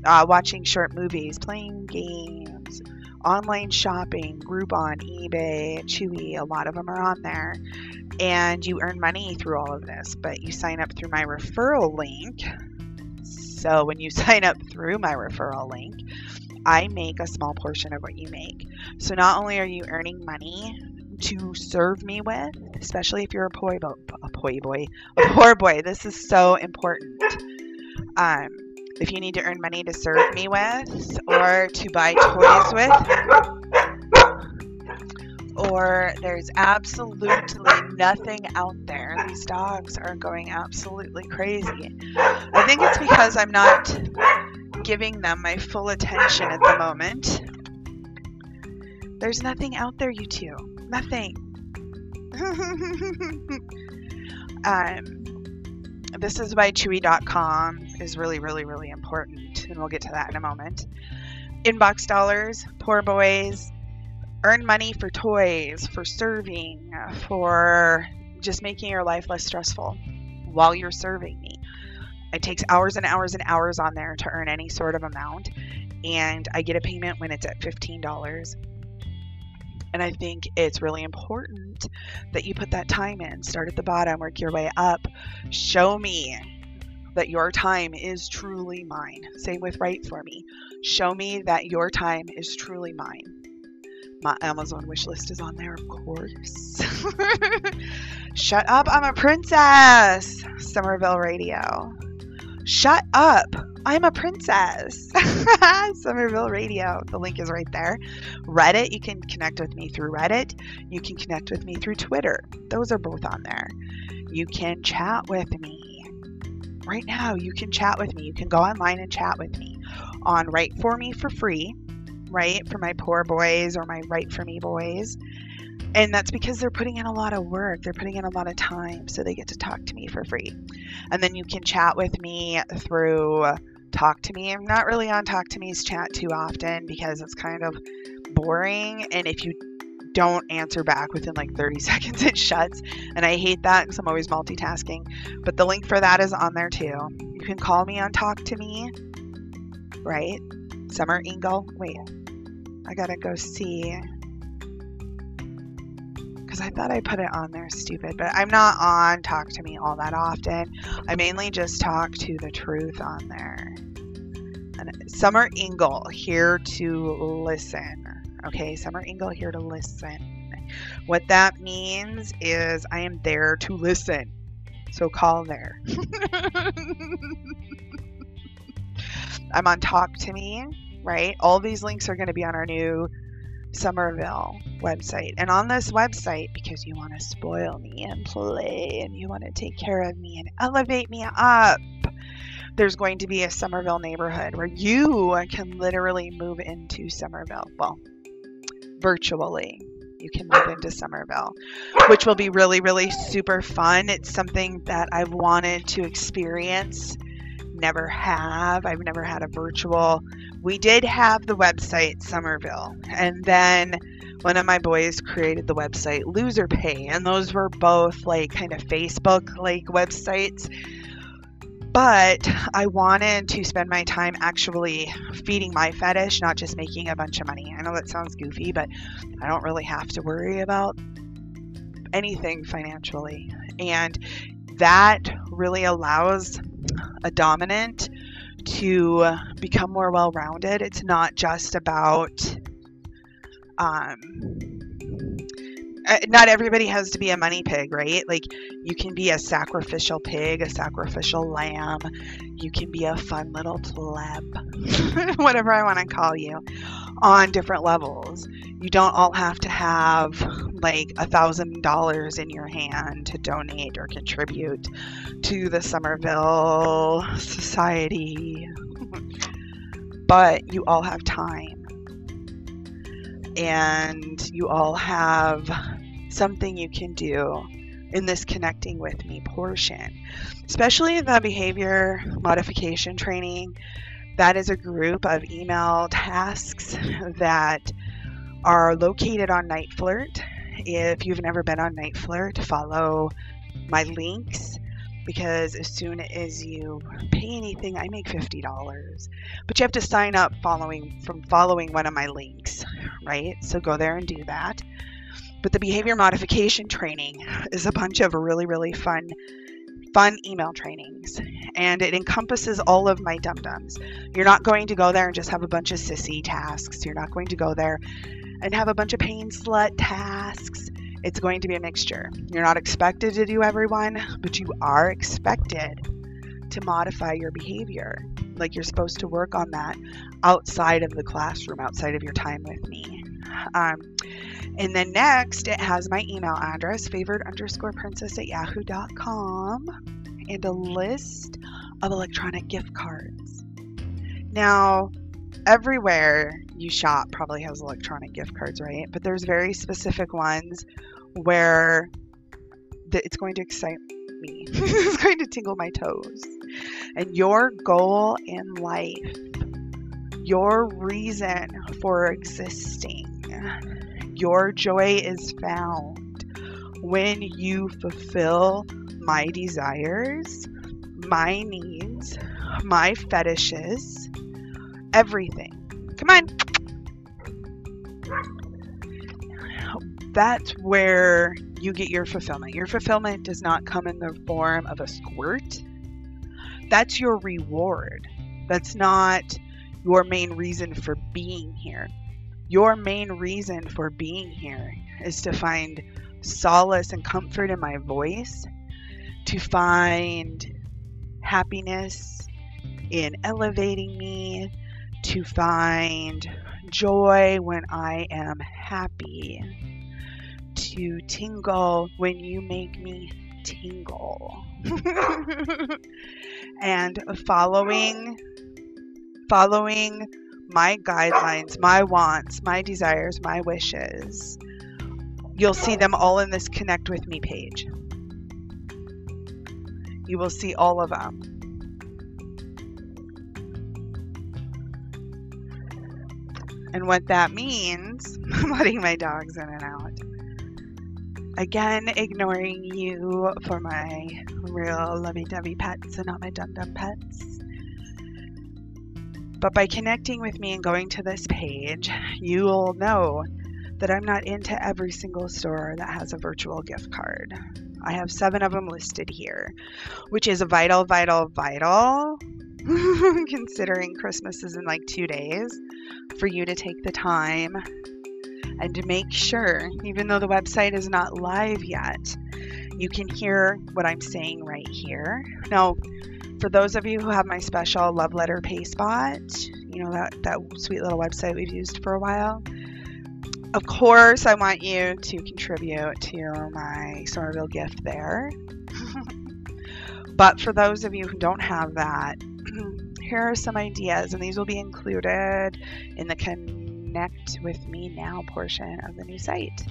uh, 0.05 0.27
watching 0.29 0.65
short 0.65 0.93
movies, 0.93 1.39
playing 1.39 1.87
games, 1.87 2.83
online 3.25 3.71
shopping, 3.71 4.39
Groupon, 4.39 5.01
eBay, 5.01 5.83
Chewy, 5.83 6.39
a 6.39 6.45
lot 6.45 6.67
of 6.67 6.75
them 6.75 6.87
are 6.87 7.01
on 7.01 7.23
there. 7.23 7.55
And 8.19 8.63
you 8.63 8.81
earn 8.81 8.99
money 8.99 9.33
through 9.33 9.59
all 9.59 9.73
of 9.73 9.83
this, 9.83 10.13
but 10.13 10.43
you 10.43 10.51
sign 10.51 10.79
up 10.79 10.95
through 10.95 11.09
my 11.09 11.23
referral 11.23 11.97
link. 11.97 12.43
So 13.23 13.83
when 13.83 13.99
you 13.99 14.09
sign 14.11 14.43
up 14.43 14.57
through 14.69 14.99
my 14.99 15.13
referral 15.13 15.67
link, 15.71 16.01
I 16.67 16.89
make 16.89 17.19
a 17.21 17.27
small 17.27 17.53
portion 17.53 17.93
of 17.93 18.03
what 18.03 18.17
you 18.17 18.29
make. 18.29 18.67
So 18.99 19.15
not 19.15 19.39
only 19.39 19.59
are 19.59 19.65
you 19.65 19.85
earning 19.87 20.25
money 20.25 20.77
to 21.21 21.53
serve 21.55 22.03
me 22.03 22.21
with, 22.21 22.51
especially 22.81 23.23
if 23.23 23.33
you're 23.33 23.45
a 23.45 23.49
poi 23.49 23.79
bo- 23.79 23.97
a 24.21 24.29
poi 24.29 24.59
boy, 24.59 24.85
a 25.17 25.21
poor 25.33 25.55
boy. 25.55 25.81
This 25.81 26.05
is 26.05 26.15
so 26.15 26.55
important. 26.55 27.21
Um, 28.17 28.49
if 28.99 29.11
you 29.11 29.21
need 29.21 29.35
to 29.35 29.43
earn 29.43 29.61
money 29.61 29.83
to 29.83 29.93
serve 29.93 30.33
me 30.33 30.49
with 30.49 31.19
or 31.27 31.69
to 31.73 31.89
buy 31.91 32.13
toys 32.15 32.73
with, 32.73 32.91
or 35.55 36.13
there's 36.21 36.49
absolutely 36.57 37.29
nothing 37.95 38.45
out 38.55 38.75
there. 38.85 39.15
These 39.27 39.45
dogs 39.45 39.97
are 39.97 40.15
going 40.15 40.49
absolutely 40.49 41.23
crazy. 41.27 41.97
I 42.17 42.63
think 42.67 42.81
it's 42.81 42.97
because 42.97 43.37
I'm 43.37 43.51
not 43.51 43.89
giving 44.87 45.19
them 45.19 45.41
my 45.41 45.57
full 45.57 45.89
attention 45.89 46.49
at 46.49 46.61
the 46.63 46.77
moment. 46.77 47.41
There's 49.19 49.43
nothing 49.43 49.75
out 49.75 49.97
there, 49.97 50.09
you 50.09 50.25
two. 50.25 50.55
Nothing. 50.87 51.35
um, 54.63 55.03
this 56.17 56.39
is 56.39 56.55
why 56.55 56.71
Chewy.com 56.71 57.85
is 57.99 58.17
really, 58.17 58.39
really, 58.39 58.63
really 58.63 58.89
important, 58.89 59.65
and 59.65 59.77
we'll 59.77 59.89
get 59.89 60.03
to 60.03 60.09
that 60.13 60.29
in 60.29 60.37
a 60.37 60.39
moment. 60.39 60.87
Inbox 61.65 62.07
dollars, 62.07 62.65
poor 62.79 63.01
boys, 63.01 63.69
earn 64.45 64.65
money 64.65 64.93
for 64.93 65.09
toys, 65.09 65.85
for 65.87 66.05
serving, 66.05 66.93
for 67.27 68.07
just 68.39 68.61
making 68.61 68.91
your 68.91 69.03
life 69.03 69.29
less 69.29 69.43
stressful 69.43 69.97
while 70.45 70.73
you're 70.73 70.91
serving. 70.91 71.46
It 72.33 72.41
takes 72.41 72.63
hours 72.69 72.97
and 72.97 73.05
hours 73.05 73.33
and 73.33 73.43
hours 73.45 73.79
on 73.79 73.93
there 73.93 74.15
to 74.15 74.29
earn 74.29 74.49
any 74.49 74.69
sort 74.69 74.95
of 74.95 75.03
amount, 75.03 75.49
and 76.03 76.47
I 76.53 76.61
get 76.61 76.75
a 76.75 76.81
payment 76.81 77.19
when 77.19 77.31
it's 77.31 77.45
at 77.45 77.59
$15. 77.59 78.55
And 79.93 80.03
I 80.03 80.11
think 80.11 80.47
it's 80.55 80.81
really 80.81 81.03
important 81.03 81.87
that 82.33 82.45
you 82.45 82.53
put 82.53 82.71
that 82.71 82.87
time 82.87 83.21
in. 83.21 83.41
Start 83.41 83.69
at 83.69 83.75
the 83.75 83.83
bottom, 83.83 84.19
work 84.19 84.39
your 84.39 84.51
way 84.51 84.69
up. 84.75 85.07
Show 85.49 85.97
me 85.97 86.37
that 87.15 87.29
your 87.29 87.51
time 87.51 87.93
is 87.93 88.29
truly 88.29 88.83
mine. 88.83 89.21
Same 89.37 89.59
with 89.59 89.77
Write 89.79 90.05
For 90.05 90.21
Me. 90.23 90.45
Show 90.83 91.15
me 91.15 91.41
that 91.43 91.65
your 91.65 91.89
time 91.89 92.27
is 92.35 92.55
truly 92.55 92.93
mine. 92.93 93.43
My 94.21 94.35
Amazon 94.41 94.87
wish 94.87 95.07
list 95.07 95.31
is 95.31 95.39
on 95.39 95.55
there, 95.55 95.73
of 95.73 95.87
course. 95.87 96.81
Shut 98.35 98.69
up, 98.69 98.87
I'm 98.89 99.03
a 99.03 99.13
princess. 99.13 100.43
Summerville 100.59 101.17
Radio. 101.17 101.91
Shut 102.67 103.05
up, 103.13 103.55
I'm 103.85 104.03
a 104.03 104.11
princess. 104.11 105.09
Summerville 106.01 106.49
Radio. 106.49 107.01
The 107.09 107.17
link 107.17 107.39
is 107.39 107.49
right 107.49 107.71
there. 107.71 107.97
Reddit, 108.41 108.91
you 108.91 108.99
can 108.99 109.21
connect 109.21 109.61
with 109.61 109.73
me 109.73 109.87
through 109.87 110.11
Reddit. 110.11 110.59
You 110.89 110.99
can 110.99 111.15
connect 111.15 111.49
with 111.49 111.63
me 111.63 111.75
through 111.75 111.95
Twitter. 111.95 112.43
Those 112.69 112.91
are 112.91 112.97
both 112.97 113.23
on 113.23 113.43
there. 113.43 113.69
You 114.29 114.45
can 114.45 114.83
chat 114.83 115.29
with 115.29 115.49
me. 115.61 116.03
Right 116.85 117.05
now, 117.05 117.35
you 117.35 117.53
can 117.53 117.71
chat 117.71 117.97
with 117.97 118.13
me. 118.13 118.23
You 118.23 118.33
can 118.33 118.49
go 118.49 118.57
online 118.57 118.99
and 118.99 119.09
chat 119.09 119.37
with 119.37 119.57
me 119.57 119.79
on 120.23 120.49
Write 120.49 120.77
For 120.81 120.97
Me 120.97 121.13
for 121.13 121.29
free 121.29 121.73
right? 122.29 122.67
For 122.67 122.77
my 122.77 122.93
poor 122.93 123.23
boys 123.23 123.77
or 123.77 123.85
my 123.85 124.01
Write 124.07 124.31
For 124.31 124.43
Me 124.43 124.59
boys. 124.59 125.17
And 125.95 126.13
that's 126.13 126.31
because 126.31 126.59
they're 126.59 126.69
putting 126.69 126.97
in 126.97 127.05
a 127.05 127.11
lot 127.11 127.33
of 127.33 127.45
work. 127.45 127.81
They're 127.81 127.93
putting 127.93 128.15
in 128.15 128.25
a 128.25 128.29
lot 128.29 128.47
of 128.47 128.55
time, 128.55 129.07
so 129.07 129.23
they 129.23 129.33
get 129.33 129.47
to 129.47 129.57
talk 129.57 129.85
to 129.85 129.95
me 129.95 130.07
for 130.07 130.23
free. 130.23 130.53
And 131.11 131.23
then 131.23 131.35
you 131.35 131.43
can 131.43 131.63
chat 131.63 131.97
with 131.97 132.19
me 132.21 132.61
through 132.77 133.45
Talk 133.91 134.21
to 134.23 134.33
Me. 134.33 134.51
I'm 134.51 134.65
not 134.65 134.85
really 134.85 135.09
on 135.09 135.25
Talk 135.25 135.47
to 135.49 135.59
Me's 135.59 135.83
chat 135.83 136.13
too 136.13 136.27
often 136.27 136.85
because 136.85 137.21
it's 137.21 137.33
kind 137.33 137.63
of 137.63 137.75
boring. 138.35 139.07
And 139.11 139.27
if 139.27 139.43
you 139.43 139.53
don't 140.13 140.51
answer 140.51 140.83
back 140.83 141.13
within 141.13 141.33
like 141.35 141.55
30 141.55 141.79
seconds, 141.79 142.23
it 142.23 142.37
shuts. 142.37 142.81
And 143.15 143.25
I 143.25 143.37
hate 143.37 143.63
that 143.63 143.83
because 143.83 143.97
I'm 143.99 144.07
always 144.07 144.27
multitasking. 144.27 145.07
But 145.43 145.57
the 145.57 145.65
link 145.65 145.87
for 145.87 145.99
that 145.99 146.19
is 146.19 146.33
on 146.33 146.53
there 146.53 146.69
too. 146.69 146.97
You 147.19 147.41
can 147.41 147.57
call 147.57 147.85
me 147.85 147.99
on 147.99 148.11
Talk 148.11 148.43
to 148.45 148.57
Me, 148.57 148.91
right? 150.01 150.39
Summer 150.91 151.21
Ingle. 151.25 151.67
Wait, 151.75 151.97
I 152.87 152.93
gotta 152.93 153.17
go 153.17 153.35
see. 153.35 153.99
Because 156.57 156.71
I 156.71 156.75
thought 156.75 156.89
I 156.91 157.01
put 157.01 157.19
it 157.19 157.31
on 157.31 157.51
there, 157.51 157.69
stupid. 157.69 158.17
But 158.17 158.31
I'm 158.33 158.49
not 158.49 158.77
on 158.79 159.21
Talk 159.21 159.49
to 159.49 159.61
Me 159.61 159.77
all 159.77 159.95
that 159.97 160.15
often. 160.15 160.73
I 161.07 161.15
mainly 161.15 161.51
just 161.51 161.79
talk 161.79 162.13
to 162.13 162.35
the 162.39 162.49
truth 162.49 162.99
on 162.99 163.27
there. 163.27 163.75
And 164.79 165.03
Summer 165.07 165.49
Ingle, 165.55 166.07
here 166.11 166.57
to 166.57 167.11
listen. 167.43 168.39
Okay, 168.47 168.75
Summer 168.75 169.03
Ingle, 169.05 169.29
here 169.29 169.51
to 169.51 169.59
listen. 169.59 170.65
What 171.05 171.27
that 171.27 171.59
means 171.59 172.33
is 172.41 172.87
I 172.91 173.01
am 173.01 173.19
there 173.23 173.57
to 173.57 173.75
listen. 173.75 174.31
So 174.91 175.09
call 175.09 175.43
there. 175.45 175.79
I'm 179.53 179.67
on 179.67 179.79
Talk 179.79 180.13
to 180.17 180.33
Me 180.33 180.65
right? 181.07 181.37
All 181.39 181.61
these 181.61 181.83
links 181.83 182.09
are 182.09 182.17
going 182.17 182.27
to 182.27 182.33
be 182.33 182.43
on 182.43 182.53
our 182.53 182.65
new 182.65 183.07
Summerville 183.77 184.59
website. 184.81 185.33
And 185.37 185.49
on 185.49 185.67
this 185.67 185.91
website, 185.91 186.53
because 186.53 186.85
you 186.85 186.95
want 186.95 187.13
to 187.17 187.23
spoil 187.23 187.77
me 187.79 188.03
and 188.03 188.25
play 188.25 189.01
and 189.03 189.15
you 189.15 189.27
want 189.27 189.43
to 189.43 189.51
take 189.51 189.77
care 189.77 190.01
of 190.01 190.17
me 190.17 190.39
and 190.39 190.49
elevate 190.59 191.09
me 191.09 191.23
up, 191.23 191.79
there's 192.75 192.95
going 192.95 193.19
to 193.19 193.27
be 193.27 193.43
a 193.43 193.49
Summerville 193.51 193.99
neighborhood 193.99 194.55
where 194.55 194.67
you 194.67 195.37
can 195.51 195.77
literally 195.77 196.31
move 196.31 196.59
into 196.59 197.09
Summerville. 197.09 197.69
Well, 197.77 197.99
virtually. 198.99 199.81
You 200.19 200.31
can 200.31 200.47
move 200.51 200.67
into 200.69 200.89
Summerville, 200.89 201.53
which 202.09 202.25
will 202.25 202.33
be 202.33 202.49
really, 202.49 202.81
really 202.81 203.11
super 203.11 203.61
fun. 203.61 204.09
It's 204.09 204.31
something 204.31 204.81
that 204.85 205.09
I've 205.11 205.31
wanted 205.31 205.87
to 205.89 206.03
experience, 206.03 207.15
never 207.77 208.07
have. 208.07 208.85
I've 208.85 208.99
never 208.99 209.23
had 209.23 209.43
a 209.43 209.47
virtual 209.47 210.23
we 210.61 210.77
did 210.77 211.03
have 211.03 211.45
the 211.45 211.55
website 211.55 212.21
Summerville, 212.21 212.95
and 213.09 213.43
then 213.45 213.97
one 214.41 214.57
of 214.57 214.65
my 214.65 214.79
boys 214.79 215.21
created 215.21 215.67
the 215.67 215.75
website 215.75 216.23
Loser 216.25 216.67
Pay, 216.67 217.07
and 217.07 217.25
those 217.25 217.53
were 217.53 217.69
both 217.69 218.25
like 218.25 218.51
kind 218.51 218.73
of 218.73 218.81
Facebook 218.81 219.55
like 219.57 219.85
websites. 219.85 220.69
But 221.93 222.47
I 222.73 222.87
wanted 222.87 223.49
to 223.49 223.63
spend 223.63 223.89
my 223.89 224.03
time 224.03 224.35
actually 224.41 225.11
feeding 225.45 225.73
my 225.73 225.91
fetish, 225.91 226.41
not 226.41 226.57
just 226.57 226.75
making 226.75 227.07
a 227.07 227.15
bunch 227.15 227.39
of 227.39 227.47
money. 227.47 227.73
I 227.77 227.81
know 227.81 227.93
that 227.93 228.09
sounds 228.09 228.35
goofy, 228.35 228.71
but 228.71 228.89
I 229.41 229.47
don't 229.47 229.63
really 229.63 229.85
have 229.85 230.07
to 230.09 230.21
worry 230.21 230.59
about 230.59 230.97
anything 232.13 232.65
financially. 232.65 233.51
And 233.79 234.19
that 234.75 235.29
really 235.49 235.85
allows 235.85 236.59
a 237.23 237.31
dominant 237.31 238.09
to 238.65 239.23
become 239.59 239.91
more 239.91 240.11
well 240.11 240.31
rounded. 240.31 240.81
It's 240.81 241.03
not 241.03 241.35
just 241.35 241.75
about, 241.75 242.57
um, 243.77 244.76
not 246.27 246.47
everybody 246.47 246.85
has 246.87 247.11
to 247.11 247.19
be 247.19 247.29
a 247.31 247.37
money 247.37 247.63
pig, 247.63 247.93
right? 247.93 248.23
Like 248.27 248.45
you 248.83 248.95
can 248.95 249.13
be 249.13 249.29
a 249.31 249.39
sacrificial 249.39 250.19
pig, 250.19 250.61
a 250.61 250.69
sacrificial 250.69 251.49
lamb. 251.49 251.99
You 252.55 252.71
can 252.71 252.91
be 252.91 253.05
a 253.05 253.17
fun 253.17 253.51
little 253.51 253.79
pleb, 253.79 254.43
whatever 255.37 255.73
I 255.73 255.83
want 255.83 255.99
to 255.99 256.05
call 256.05 256.35
you, 256.35 256.59
on 257.21 257.51
different 257.51 257.83
levels. 257.83 258.47
You 258.79 258.89
don't 258.89 259.13
all 259.13 259.33
have 259.33 259.59
to 259.59 259.69
have 259.69 260.39
like 260.81 261.11
a 261.17 261.27
thousand 261.27 261.81
dollars 261.81 262.37
in 262.37 262.49
your 262.49 262.67
hand 262.67 263.27
to 263.27 263.37
donate 263.37 263.97
or 263.97 264.07
contribute 264.07 264.87
to 265.43 265.69
the 265.69 265.81
Summerville 265.81 267.25
Society, 267.37 268.67
but 270.27 270.73
you 270.73 270.83
all 270.85 271.01
have 271.01 271.23
time 271.23 271.87
and 273.57 274.49
you 274.51 274.69
all 274.69 274.93
have 274.93 275.67
something 276.37 276.77
you 276.77 276.89
can 276.89 277.13
do 277.13 277.63
in 278.13 278.25
this 278.25 278.45
connecting 278.45 278.99
with 278.99 279.25
me 279.25 279.41
portion, 279.41 280.13
especially 280.65 281.21
the 281.21 281.39
behavior 281.41 282.21
modification 282.39 283.17
training. 283.17 283.75
That 284.37 284.55
is 284.55 284.69
a 284.69 284.77
group 284.77 285.25
of 285.25 285.43
email 285.45 286.07
tasks 286.09 286.95
that 287.37 287.91
are 288.63 288.95
located 288.95 289.49
on 289.49 289.67
Niteflirt. 289.67 290.41
If 290.85 291.25
you've 291.25 291.41
never 291.41 291.63
been 291.63 291.79
on 291.79 291.95
Niteflirt, 291.95 292.63
follow 292.63 293.31
my 293.89 294.03
links 294.03 294.77
because 295.25 295.75
as 295.75 295.87
soon 295.87 296.21
as 296.21 296.63
you 296.63 297.01
pay 297.31 297.57
anything, 297.57 297.97
I 297.97 298.07
make 298.09 298.27
$50. 298.27 299.27
But 299.67 299.77
you 299.77 299.83
have 299.83 299.91
to 299.93 300.01
sign 300.01 300.35
up 300.35 300.53
following 300.63 301.19
from 301.25 301.43
following 301.43 301.91
one 301.91 302.05
of 302.05 302.13
my 302.13 302.27
links, 302.27 302.85
right? 303.25 303.55
So 303.61 303.81
go 303.81 303.97
there 303.97 304.15
and 304.15 304.25
do 304.25 304.43
that. 304.45 304.81
But 305.61 305.71
the 305.71 305.79
behavior 305.79 306.15
modification 306.15 306.87
training 306.87 307.45
is 307.71 307.85
a 307.85 307.91
bunch 307.91 308.19
of 308.19 308.33
really, 308.33 308.65
really 308.65 308.93
fun 308.93 309.29
fun 310.13 310.37
email 310.45 310.73
trainings 310.73 311.39
and 311.75 312.01
it 312.01 312.13
encompasses 312.13 312.79
all 312.79 313.07
of 313.07 313.19
my 313.19 313.37
dum 313.37 313.55
dums. 313.57 313.99
You're 314.33 314.45
not 314.45 314.63
going 314.63 314.87
to 314.87 314.95
go 314.95 315.11
there 315.11 315.25
and 315.27 315.35
just 315.35 315.49
have 315.49 315.63
a 315.63 315.67
bunch 315.67 315.91
of 315.91 315.99
sissy 315.99 316.41
tasks. 316.43 317.05
You're 317.05 317.13
not 317.13 317.29
going 317.29 317.47
to 317.47 317.55
go 317.55 317.73
there 317.73 317.99
and 318.61 318.73
have 318.73 318.87
a 318.87 318.93
bunch 318.93 319.13
of 319.13 319.19
pain 319.19 319.51
slut 319.51 319.91
tasks. 319.97 320.89
It's 321.23 321.39
going 321.39 321.61
to 321.61 321.67
be 321.67 321.75
a 321.75 321.79
mixture. 321.79 322.31
You're 322.51 322.63
not 322.63 322.77
expected 322.77 323.33
to 323.35 323.45
do 323.45 323.63
everyone, 323.63 324.39
but 324.39 324.59
you 324.59 324.67
are 324.81 325.11
expected 325.11 326.07
to 326.69 326.81
modify 326.85 327.33
your 327.33 327.51
behavior. 327.51 328.25
Like 328.55 328.75
you're 328.75 328.83
supposed 328.83 329.19
to 329.19 329.27
work 329.27 329.55
on 329.55 329.71
that 329.71 329.97
outside 330.43 331.03
of 331.03 331.11
the 331.11 331.23
classroom, 331.23 331.79
outside 331.79 332.15
of 332.15 332.23
your 332.23 332.33
time 332.33 332.63
with 332.63 332.87
me. 332.87 333.16
Um, 333.73 333.97
and 334.77 334.95
then 334.95 335.11
next, 335.11 335.67
it 335.67 335.79
has 335.79 336.09
my 336.09 336.23
email 336.29 336.55
address, 336.55 337.07
favored 337.07 337.43
underscore 337.45 337.91
princess 337.91 338.37
at 338.37 338.47
yahoo.com, 338.47 339.89
and 340.49 340.65
a 340.65 340.71
list 340.71 341.57
of 342.01 342.11
electronic 342.11 342.67
gift 342.67 342.93
cards. 342.93 343.63
Now, 344.51 345.11
everywhere 345.65 346.63
you 346.75 346.89
shop 346.89 347.31
probably 347.31 347.63
has 347.63 347.81
electronic 347.81 348.33
gift 348.33 348.55
cards, 348.55 348.79
right? 348.79 349.05
But 349.11 349.23
there's 349.23 349.43
very 349.43 349.73
specific 349.73 350.33
ones 350.33 350.85
where 351.33 352.09
the, 353.09 353.23
it's 353.25 353.37
going 353.37 353.55
to 353.55 353.61
excite 353.61 353.99
me. 354.39 354.65
it's 354.67 355.17
going 355.17 355.39
to 355.39 355.47
tingle 355.47 355.75
my 355.75 355.89
toes. 355.89 356.43
And 357.15 357.35
your 357.35 357.71
goal 357.71 358.37
in 358.45 358.75
life, 358.75 359.35
your 360.43 360.87
reason 360.87 361.83
for 362.01 362.27
existing, 362.27 363.36
your 364.33 364.71
joy 364.71 365.15
is 365.23 365.53
found 365.61 366.45
when 367.01 367.41
you 367.41 367.89
fulfill 368.01 368.85
my 369.19 369.45
desires, 369.47 370.67
my 371.27 371.63
needs, 371.63 372.37
my 372.83 373.13
fetishes, 373.13 374.29
everything. 375.13 375.73
Come 376.17 376.29
on. 376.29 376.47
That's 380.33 380.71
where 380.81 381.55
you 381.81 381.93
get 381.93 382.09
your 382.09 382.25
fulfillment. 382.25 382.75
Your 382.75 382.87
fulfillment 382.87 383.43
does 383.43 383.61
not 383.61 383.85
come 383.85 384.07
in 384.07 384.19
the 384.19 384.37
form 384.45 384.85
of 384.87 384.99
a 384.99 385.07
squirt. 385.07 385.83
That's 386.89 387.19
your 387.19 387.37
reward. 387.37 388.27
That's 388.67 388.95
not 388.95 389.57
your 390.03 390.23
main 390.23 390.53
reason 390.53 390.93
for 390.93 391.15
being 391.33 391.73
here. 391.73 392.07
Your 392.69 392.97
main 392.97 393.31
reason 393.31 393.87
for 393.87 394.09
being 394.09 394.51
here 394.51 394.93
is 395.23 395.41
to 395.43 395.53
find 395.53 396.01
solace 396.41 397.13
and 397.13 397.23
comfort 397.23 397.71
in 397.71 397.79
my 397.79 397.97
voice, 397.97 398.65
to 399.45 399.57
find 399.57 400.65
happiness 401.39 402.45
in 403.09 403.35
elevating 403.45 404.17
me, 404.17 404.69
to 405.23 405.45
find 405.45 406.45
joy 406.89 407.57
when 407.61 407.83
I 407.89 408.27
am 408.31 408.59
happy 408.59 409.61
to 410.75 411.19
tingle 411.21 412.09
when 412.17 412.37
you 412.37 412.61
make 412.61 412.99
me 412.99 413.31
tingle. 413.63 414.63
and 416.81 417.23
following 417.45 418.37
following 419.49 420.27
my 420.67 420.97
guidelines, 420.97 421.79
my 421.79 422.03
wants, 422.03 422.61
my 422.63 422.81
desires, 422.81 423.41
my 423.41 423.61
wishes. 423.61 424.57
You'll 425.55 425.73
see 425.73 425.95
them 425.95 426.13
all 426.13 426.39
in 426.39 426.49
this 426.51 426.67
connect 426.67 427.09
with 427.09 427.27
me 427.27 427.39
page. 427.39 427.87
You 430.27 430.37
will 430.37 430.49
see 430.49 430.75
all 430.75 431.01
of 431.01 431.09
them. 431.09 431.41
And 436.93 437.07
what 437.07 437.27
that 437.27 437.51
means, 437.51 438.37
I'm 438.53 438.71
letting 438.77 439.01
my 439.01 439.15
dogs 439.15 439.57
in 439.57 439.69
and 439.69 439.83
out 439.83 440.11
again 441.57 442.07
ignoring 442.15 442.83
you 442.83 443.51
for 443.63 443.79
my 443.79 444.27
real 444.61 445.19
lovey-dovey 445.19 445.75
pets 445.75 446.17
and 446.17 446.27
not 446.27 446.39
my 446.39 446.51
dum-dum 446.51 446.93
pets. 446.93 447.56
But 449.59 449.73
by 449.73 449.87
connecting 449.87 450.39
with 450.39 450.59
me 450.59 450.73
and 450.73 450.83
going 450.83 451.09
to 451.09 451.23
this 451.23 451.47
page, 451.47 452.09
you 452.39 452.63
will 452.65 452.93
know 452.93 453.43
that 453.97 454.11
I'm 454.11 454.23
not 454.23 454.45
into 454.45 454.85
every 454.85 455.11
single 455.11 455.49
store 455.49 455.95
that 455.97 456.09
has 456.09 456.33
a 456.33 456.37
virtual 456.37 456.81
gift 456.83 457.11
card. 457.11 457.53
I 458.03 458.13
have 458.13 458.31
seven 458.31 458.61
of 458.61 458.71
them 458.71 458.87
listed 458.87 459.29
here, 459.29 459.73
which 460.29 460.47
is 460.47 460.61
vital, 460.61 461.05
vital, 461.05 461.47
vital, 461.47 462.37
considering 463.47 464.15
Christmas 464.15 464.63
is 464.63 464.75
in 464.75 464.85
like 464.85 465.05
two 465.07 465.25
days, 465.25 465.77
for 466.39 466.47
you 466.47 466.63
to 466.65 466.75
take 466.75 467.03
the 467.03 467.11
time 467.11 467.75
and 468.79 468.93
to 468.93 469.05
make 469.05 469.31
sure, 469.31 469.89
even 470.03 470.27
though 470.27 470.39
the 470.39 470.47
website 470.47 470.93
is 470.93 471.09
not 471.09 471.33
live 471.33 471.83
yet, 471.83 472.37
you 472.97 473.09
can 473.09 473.27
hear 473.27 473.79
what 473.93 474.05
I'm 474.05 474.21
saying 474.21 474.63
right 474.63 474.87
here. 474.87 475.43
Now, 475.71 475.95
for 476.59 476.69
those 476.69 476.95
of 476.95 477.05
you 477.05 477.19
who 477.19 477.29
have 477.29 477.45
my 477.45 477.59
special 477.59 478.13
love 478.13 478.33
letter 478.33 478.61
pay 478.61 478.83
spot, 478.83 479.39
you 479.65 480.03
know 480.03 480.11
that, 480.11 480.35
that 480.43 480.59
sweet 480.77 481.01
little 481.01 481.19
website 481.19 481.55
we've 481.55 481.71
used 481.71 482.03
for 482.03 482.13
a 482.13 482.19
while. 482.19 482.63
Of 483.73 483.85
course, 483.85 484.45
I 484.45 484.55
want 484.55 484.81
you 484.81 485.15
to 485.15 485.37
contribute 485.43 486.19
to 486.21 486.69
my 486.71 487.25
Summerville 487.25 487.67
gift 487.67 488.03
there. 488.03 488.51
but 490.35 490.59
for 490.59 490.73
those 490.73 491.03
of 491.03 491.13
you 491.13 491.25
who 491.25 491.37
don't 491.37 491.61
have 491.61 491.95
that, 491.95 492.37
here 493.21 493.49
are 493.49 493.55
some 493.55 493.77
ideas, 493.77 494.33
and 494.33 494.41
these 494.41 494.57
will 494.57 494.65
be 494.65 494.79
included 494.79 495.77
in 496.15 496.27
the 496.27 496.35
connect 496.35 497.59
with 497.61 497.85
me 497.87 498.09
now 498.09 498.43
portion 498.47 498.99
of 499.07 499.15
the 499.15 499.25
new 499.25 499.37
site. 499.37 499.85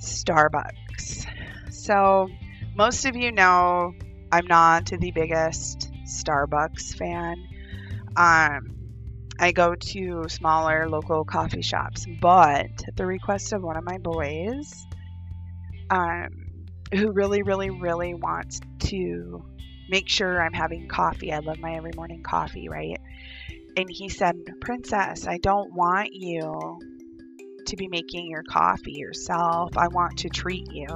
Starbucks. 0.00 1.26
So, 1.70 2.28
most 2.74 3.04
of 3.06 3.14
you 3.14 3.30
know 3.30 3.94
I'm 4.32 4.46
not 4.46 4.86
the 4.86 5.12
biggest 5.12 5.92
Starbucks 6.06 6.96
fan. 6.96 7.46
Um, 8.16 8.76
I 9.38 9.52
go 9.52 9.74
to 9.74 10.28
smaller 10.28 10.88
local 10.88 11.24
coffee 11.24 11.62
shops, 11.62 12.06
but 12.20 12.70
at 12.88 12.96
the 12.96 13.06
request 13.06 13.52
of 13.52 13.62
one 13.62 13.76
of 13.76 13.84
my 13.84 13.98
boys, 13.98 14.86
um, 15.90 16.28
who 16.92 17.12
really, 17.12 17.42
really, 17.42 17.70
really 17.70 18.14
wants 18.14 18.60
to 18.80 19.44
make 19.88 20.08
sure 20.08 20.42
I'm 20.42 20.52
having 20.52 20.88
coffee. 20.88 21.32
I 21.32 21.38
love 21.38 21.58
my 21.58 21.74
every 21.74 21.92
morning 21.94 22.22
coffee, 22.22 22.68
right? 22.68 22.98
and 23.76 23.88
he 23.90 24.08
said, 24.08 24.36
Princess, 24.60 25.26
I 25.26 25.38
don't 25.38 25.74
want 25.74 26.12
you 26.12 26.78
to 27.66 27.76
be 27.76 27.88
making 27.88 28.28
your 28.28 28.42
coffee 28.42 28.92
yourself. 28.92 29.76
I 29.76 29.88
want 29.88 30.18
to 30.18 30.28
treat 30.28 30.70
you 30.72 30.86